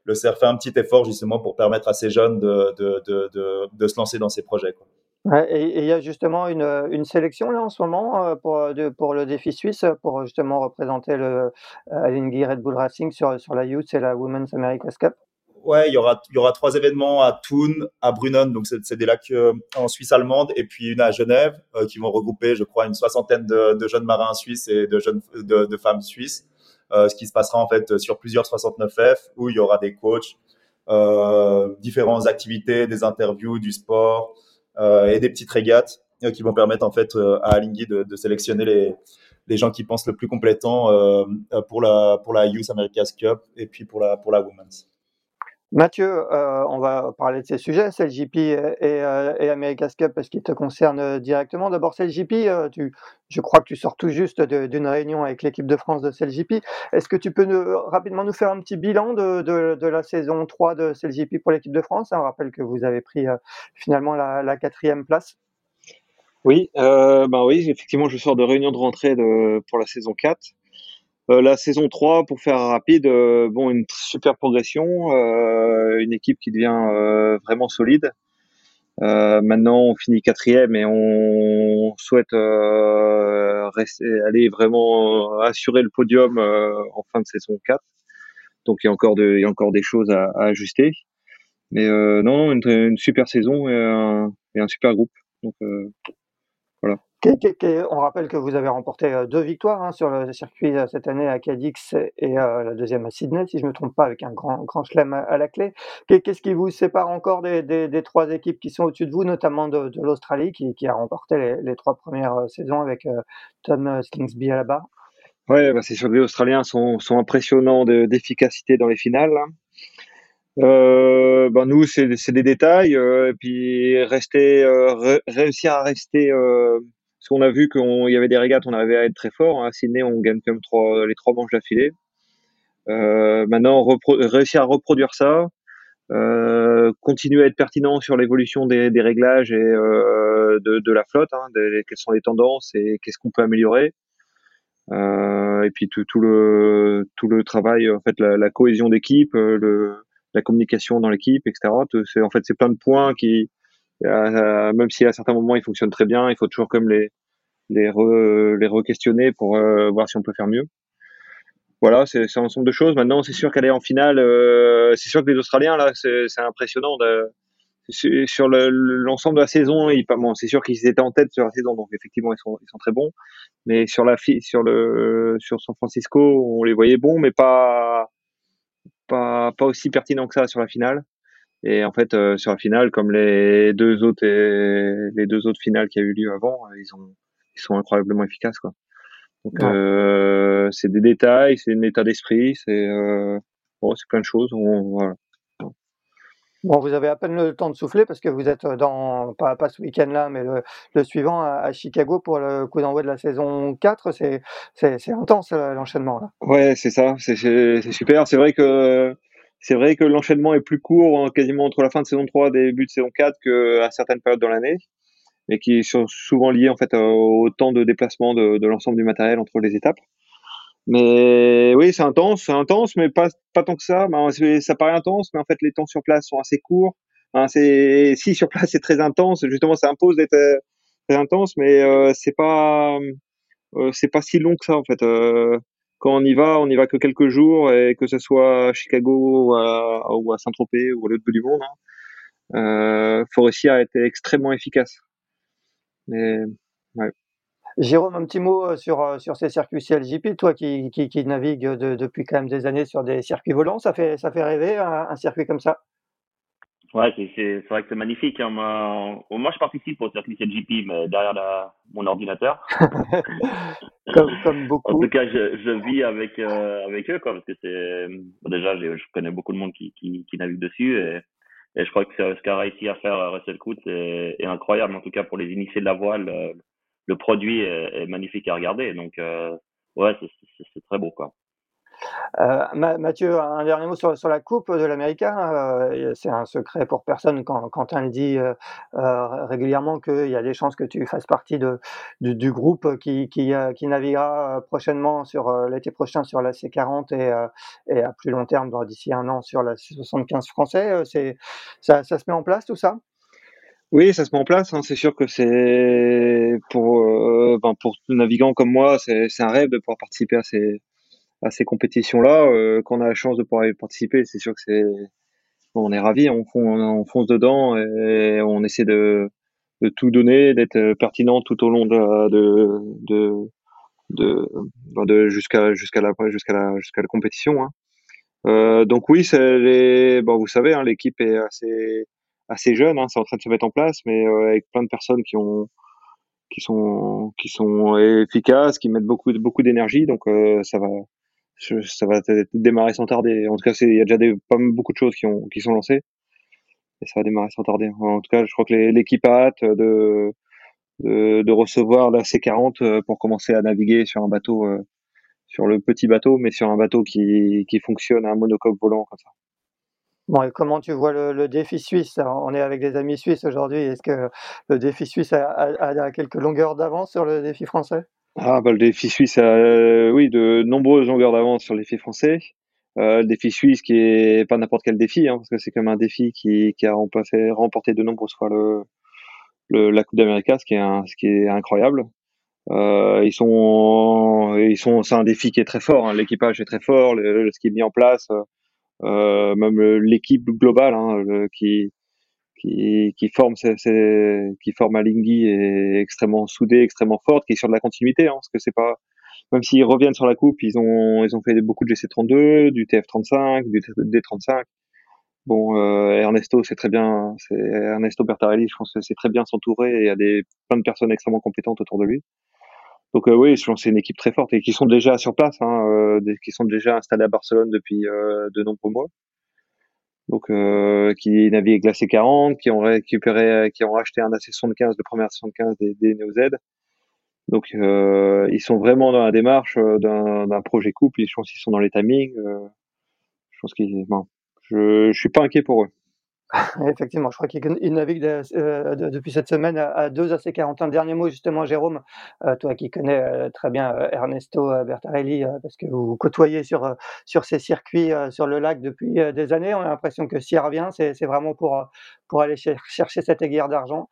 [0.04, 3.68] le CERF fait un petit effort justement pour permettre à ces jeunes de, de, de,
[3.72, 4.74] de, se lancer dans ces projets.
[4.74, 5.50] Quoi.
[5.50, 9.14] et il y a justement une, une, sélection là en ce moment euh, pour, pour
[9.14, 11.52] le défi suisse pour justement représenter le
[11.90, 15.14] Red Bull Racing sur, sur la Youth et la Women's America's Cup?
[15.64, 18.96] Ouais, il y aura il y aura trois événements à Thun, à Brunnon, donc c'est
[18.96, 22.54] des lacs euh, en Suisse allemande, et puis une à Genève euh, qui vont regrouper,
[22.54, 26.02] je crois, une soixantaine de, de jeunes marins suisses et de jeunes de, de femmes
[26.02, 26.46] suisses.
[26.92, 29.94] Euh, ce qui se passera en fait sur plusieurs 69F où il y aura des
[29.94, 30.36] coachs,
[30.88, 34.34] euh, différentes activités, des interviews, du sport
[34.78, 36.00] euh, et des petites régates
[36.34, 38.94] qui vont permettre en fait à Alinghi de, de sélectionner les,
[39.46, 41.24] les gens qui pensent le plus complétant euh,
[41.68, 44.88] pour la pour la Youth America's Cup et puis pour la pour la Women's.
[45.74, 50.28] Mathieu, euh, on va parler de ces sujets, CLGP et, euh, et America's Cup, parce
[50.28, 51.68] qu'ils te concernent euh, directement.
[51.68, 52.92] D'abord, CLGP, tu,
[53.28, 56.62] je crois que tu sors tout juste d'une réunion avec l'équipe de France de CLGP.
[56.92, 60.92] Est-ce que tu peux rapidement nous faire un petit bilan de, la saison 3 de
[60.92, 62.10] CLGP pour l'équipe de France?
[62.12, 63.26] On rappelle que vous avez pris
[63.74, 65.36] finalement la, quatrième place.
[66.44, 69.16] Oui, ben oui, effectivement, je sors de réunion de rentrée
[69.68, 70.38] pour la saison 4.
[71.30, 76.38] Euh, la saison 3, pour faire rapide, euh, bon, une super progression, euh, une équipe
[76.38, 78.12] qui devient vraiment solide.
[79.00, 87.26] maintenant, on finit quatrième et on souhaite aller vraiment assurer le podium en fin de
[87.26, 87.82] saison 4.
[88.66, 89.16] Donc, il y a encore,
[89.72, 90.92] des choses à, ajuster.
[91.72, 91.88] Mais
[92.22, 95.10] non, une, super saison et un, super groupe.
[97.26, 101.08] On rappelle que vous avez remporté euh, deux victoires hein, sur le circuit euh, cette
[101.08, 104.04] année à Cadix et euh, la deuxième à Sydney, si je ne me trompe pas,
[104.04, 105.72] avec un grand, grand chelem à, la clé.
[106.06, 109.68] Qu'est-ce qui vous sépare encore des, des, trois équipes qui sont au-dessus de vous, notamment
[109.68, 113.08] de, l'Australie, qui, a remporté les, trois premières saisons avec
[113.62, 114.84] Tom Slingsby à la barre?
[115.48, 119.32] Ouais, bah c'est sûr que les Australiens sont, sont impressionnants d'efficacité dans les finales.
[120.56, 122.94] Ben nous, c'est des détails.
[122.94, 124.64] Et puis rester,
[125.26, 126.30] réussir à rester
[127.24, 129.64] parce qu'on a vu qu'il y avait des régates, on arrivait à être très fort.
[129.64, 129.68] Hein.
[129.68, 131.92] À Sydney, on gagne quand même trois, les trois manches d'affilée.
[132.90, 135.46] Euh, maintenant, réussir à reproduire ça,
[136.12, 141.46] euh, continuer à être pertinent sur l'évolution des, réglages et euh, de, la flotte, hein,
[141.54, 143.94] quelles sont les tendances et qu'est-ce qu'on peut améliorer.
[144.92, 151.08] Et puis tout, le tout le travail, en fait, la, cohésion d'équipe, la communication dans
[151.08, 151.72] l'équipe, etc.
[151.72, 153.48] En fait c'est plein de points qui
[154.04, 157.10] euh, même si à certains moments ils fonctionnent très bien, il faut toujours comme les
[157.70, 160.64] les re, les re-questionner pour euh, voir si on peut faire mieux.
[161.80, 162.94] Voilà, c'est un ensemble de choses.
[162.94, 166.96] Maintenant, c'est sûr qu'aller en finale, euh, c'est sûr que les Australiens là, c'est impressionnant.
[167.90, 169.88] Sur l'ensemble de la saison,
[170.34, 173.10] c'est sûr qu'ils étaient en tête sur la saison, donc effectivement ils sont, très bons.
[173.66, 178.08] Mais sur la sur San Francisco, on les voyait bons, mais pas
[179.06, 181.02] pas pas aussi pertinents que ça sur la finale.
[181.64, 185.88] Et en fait, euh, sur la finale, comme les deux autres les deux autres finales
[185.88, 187.14] qui a eu lieu avant, euh, ils ont
[187.56, 188.72] ils sont incroyablement efficaces quoi.
[189.44, 193.38] Donc euh, c'est des détails, c'est un état d'esprit, c'est euh,
[193.80, 194.52] bon, c'est plein de choses.
[194.52, 195.14] On, voilà.
[196.64, 199.54] Bon, vous avez à peine le temps de souffler parce que vous êtes dans, pas,
[199.54, 200.62] pas ce week-end-là, mais le,
[200.94, 204.12] le suivant à, à, Chicago pour le coup d'envoi de la saison 4.
[204.12, 204.40] C'est,
[204.72, 206.20] c'est, c'est intense l'enchaînement.
[206.20, 206.30] Là.
[206.40, 208.26] Ouais, c'est ça, c'est, c'est, c'est super.
[208.26, 209.14] C'est vrai que
[209.66, 212.50] c'est vrai que l'enchaînement est plus court quasiment entre la fin de saison 3 et
[212.50, 214.76] début de saison 4 qu'à certaines périodes dans l'année,
[215.48, 219.38] mais qui sont souvent liés en fait au temps de déplacement de, l'ensemble du matériel
[219.38, 219.96] entre les étapes.
[220.86, 224.06] Mais oui, c'est intense, c'est intense, mais pas, pas tant que ça.
[224.08, 226.94] Ben, ça paraît intense, mais en fait, les temps sur place sont assez courts.
[227.48, 230.58] Si sur place c'est très intense, justement, ça impose d'être euh,
[231.08, 232.98] très intense, mais euh, c'est pas,
[233.76, 235.02] euh, pas si long que ça en fait.
[235.02, 235.58] Euh,
[236.04, 238.72] quand on y va, on y va que quelques jours et que ce soit à
[238.74, 241.62] Chicago ou à, Saint-Tropez ou à l'autre bout du monde,
[242.52, 244.98] hein, euh, Forestia a été extrêmement efficace.
[247.78, 251.24] Jérôme, un petit mot euh, sur, euh, sur ces circuits CLJP, toi qui, qui, qui
[251.24, 255.46] navigue depuis quand même des années sur des circuits volants, ça fait rêver un circuit
[255.46, 255.80] comme ça?
[256.94, 258.38] Ouais, c'est vrai que c'est magnifique.
[258.38, 258.50] Hein.
[258.50, 262.64] Moi, moi, je participe au circuit CLGP, mais derrière la, mon ordinateur.
[264.14, 264.92] comme, comme, beaucoup.
[264.92, 268.76] En tout cas, je, je vis avec, euh, avec eux, quoi, parce que c'est déjà,
[268.78, 271.18] je connais beaucoup de monde qui, qui, qui navigue dessus, et,
[271.74, 274.94] et je crois que ce qu'a réussi à faire Russell Coutts est, est, incroyable.
[274.94, 276.52] En tout cas, pour les initiés de la voile, le,
[277.06, 278.94] le produit est, est, magnifique à regarder.
[278.94, 279.56] Donc, euh,
[279.96, 281.32] ouais, c'est très beau, quoi.
[282.40, 285.36] Euh, Mathieu, un dernier mot sur, la Coupe de l'Américain.
[285.52, 290.42] Euh, c'est un secret pour personne quand Quentin le dit euh, régulièrement qu'il y a
[290.42, 291.58] des chances que tu fasses partie
[292.20, 298.12] du, groupe qui, qui, naviguera prochainement sur l'été prochain sur la C40 et, et à
[298.12, 301.02] plus long terme, d'ici un an, sur la C75 français.
[301.04, 301.36] C'est,
[301.80, 302.96] ça, ça, se met en place tout ça?
[303.92, 304.74] Oui, ça se met en place.
[304.74, 304.80] Hein.
[304.82, 307.00] C'est sûr que c'est pour,
[307.60, 310.80] ben pour navigants comme moi, c'est un rêve de pouvoir participer à ces,
[311.44, 314.62] à ces compétitions-là, euh, qu'on a la chance de pouvoir y participer, c'est sûr que
[314.64, 314.82] c'est,
[315.74, 319.30] on est ravi, on, on, fonce dedans et on essaie de,
[319.96, 323.28] tout donner, d'être pertinent tout au long de,
[325.28, 327.62] jusqu'à jusqu'à la jusqu'à la jusqu'à la compétition.
[327.62, 327.68] Hein.
[328.46, 332.06] Euh, donc oui, les, bon, vous savez, hein, l'équipe est assez
[332.48, 334.82] assez jeune, hein, c'est en train de se mettre en place, mais euh, avec plein
[334.82, 335.68] de personnes qui ont
[336.50, 340.88] qui sont qui sont efficaces, qui mettent beaucoup beaucoup d'énergie, donc euh, ça va
[341.58, 342.20] ça va
[342.52, 343.48] démarrer sans tarder.
[343.48, 345.72] En tout cas, il y a déjà pas beaucoup de choses qui, ont, qui sont
[345.72, 346.02] lancées.
[347.02, 347.90] Et ça va démarrer sans tarder.
[348.00, 350.32] En tout cas, je crois que l'équipe a hâte de,
[351.50, 354.78] recevoir la C40 euh, pour commencer à naviguer sur un bateau, euh,
[355.46, 359.30] sur le petit bateau, mais sur un bateau qui, fonctionne un monocoque volant comme ça.
[360.54, 362.18] Comment tu vois le, défi suisse?
[362.18, 363.78] On est avec des amis suisses aujourd'hui.
[363.78, 364.30] Est-ce que
[364.68, 368.04] le défi suisse a quelques longueurs d'avance sur le défi français?
[368.36, 371.98] Ah, bah, le défi suisse a, euh, oui, de nombreuses longueurs d'avance sur le défi
[371.98, 372.38] français.
[372.98, 375.88] Euh, le défi suisse qui est pas n'importe quel défi, hein, parce que c'est comme
[375.88, 378.82] un défi qui, qui a remporté, de nombreuses fois le,
[379.70, 382.04] le la Coupe d'Amérique, ce qui est ce qui est incroyable.
[382.70, 386.08] Euh, ils sont, ils sont, c'est un défi qui est très fort.
[386.08, 386.14] Hein.
[386.14, 388.28] L'équipage est très fort, le, ce qui est mis en place,
[389.04, 391.92] euh, même l'équipe globale hein, qui,
[392.64, 393.74] qui, qui forme c'est,
[394.62, 398.34] qui forme Alinghi est extrêmement soudée, extrêmement forte, qui est sur de la continuité, hein,
[398.34, 398.94] parce que c'est pas
[399.52, 402.86] même s'ils reviennent sur la coupe, ils ont ils ont fait beaucoup de GC32, du
[402.86, 404.62] TF35, du D35.
[405.46, 409.44] Bon, euh, Ernesto, c'est très bien, c'est Ernesto Bertarelli, je pense que c'est très bien
[409.44, 412.22] s'entourer et il y a des plein de personnes extrêmement compétentes autour de lui.
[413.12, 415.34] Donc euh, oui, je pense c'est une équipe très forte et qui sont déjà sur
[415.34, 419.06] place, hein, euh, qui sont déjà installés à Barcelone depuis euh, de nombreux mois
[420.28, 425.02] donc euh, qui naviguent la C40, qui ont récupéré, qui ont racheté un AC75, le
[425.04, 426.50] premier AC75 des, des NeoZ.
[427.48, 431.22] Donc euh, ils sont vraiment dans la démarche euh, d'un projet couple.
[431.26, 432.32] Je pense qu'ils sont dans les timings.
[432.38, 432.66] Euh,
[433.50, 434.26] je pense qu'ils, bon,
[434.62, 435.88] je, je suis pas inquiet pour eux.
[436.88, 440.82] Effectivement, je crois qu'il navigue euh, depuis cette semaine à, deux AC40.
[440.82, 442.02] Un dernier mot justement, Jérôme,
[442.44, 447.44] euh, toi qui connais euh, très bien Ernesto Bertarelli, parce que vous, côtoyez sur, sur
[447.44, 451.26] ces circuits sur le lac depuis des années, on a l'impression que s'il revient, c'est
[451.26, 451.90] vraiment pour,
[452.28, 454.08] pour aller chercher cette aiguille d'argent.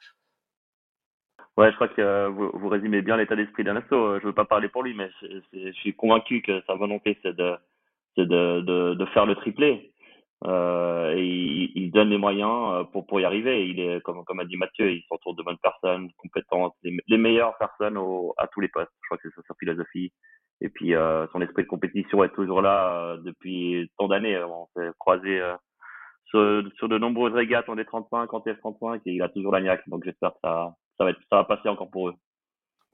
[1.57, 4.19] Ouais, je crois que vous, résumez bien l'état d'esprit d'Ernesto.
[4.19, 7.19] Je ne veux pas parler pour lui, mais je, je suis convaincu que sa volonté,
[7.23, 7.55] c'est de,
[8.17, 9.92] de, de, de faire le triplé.
[10.45, 13.69] Euh, et il, il, donne les moyens euh, pour, pour y arriver.
[13.69, 17.57] Il est, comme, comme a dit Mathieu, il s'entoure de bonnes personnes, compétentes, les, meilleures
[17.59, 18.91] personnes au, à tous les postes.
[19.03, 20.13] Je crois que c'est sa philosophie.
[20.63, 24.43] Et puis euh, son esprit de compétition est toujours là euh, depuis tant d'années.
[24.45, 25.55] On s'est croisé euh,
[26.27, 29.89] sur, sur, de nombreuses régates en D35, en TF35, et il a toujours la niaque.
[29.89, 32.15] Donc j'espère que ça, ça, va être, ça va passer encore pour eux.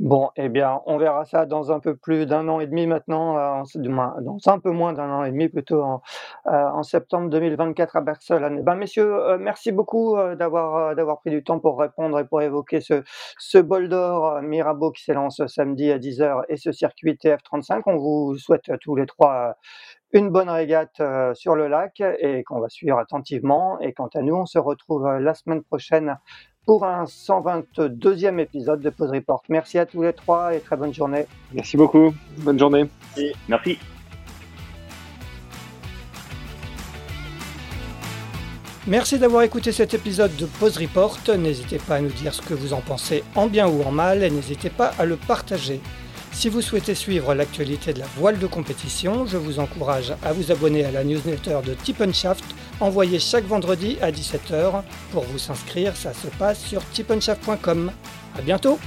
[0.00, 3.36] Bon, eh bien, on verra ça dans un peu plus d'un an et demi maintenant,
[3.36, 3.62] euh,
[4.20, 6.02] dans un peu moins d'un an et demi plutôt en,
[6.46, 8.58] euh, septembre 2024 à Barcelone.
[8.60, 12.40] Eh ben, messieurs, euh, merci beaucoup d'avoir d'avoir pris du temps pour répondre et pour
[12.42, 13.02] évoquer ce,
[13.38, 17.82] ce bol d'or Mirabeau qui s'élance samedi à 10h et ce circuit TF35.
[17.86, 19.56] On vous souhaite tous les trois
[20.12, 21.02] une bonne régate
[21.34, 23.80] sur le lac et qu'on va suivre attentivement.
[23.80, 26.18] Et quant à nous, on se retrouve la semaine prochaine
[26.68, 29.42] pour un 122e épisode de Pause Report.
[29.48, 31.24] Merci à tous les trois et très bonne journée.
[31.50, 32.12] Merci beaucoup.
[32.36, 32.86] Bonne journée.
[33.48, 33.78] Merci.
[38.86, 41.16] Merci d'avoir écouté cet épisode de Pause Report.
[41.38, 44.22] N'hésitez pas à nous dire ce que vous en pensez en bien ou en mal
[44.22, 45.80] et n'hésitez pas à le partager.
[46.32, 50.52] Si vous souhaitez suivre l'actualité de la voile de compétition, je vous encourage à vous
[50.52, 52.44] abonner à la newsletter de Tippenshaft
[52.80, 54.82] envoyée chaque vendredi à 17h.
[55.12, 57.92] Pour vous inscrire, ça se passe sur tippenshaft.com.
[58.36, 58.78] À bientôt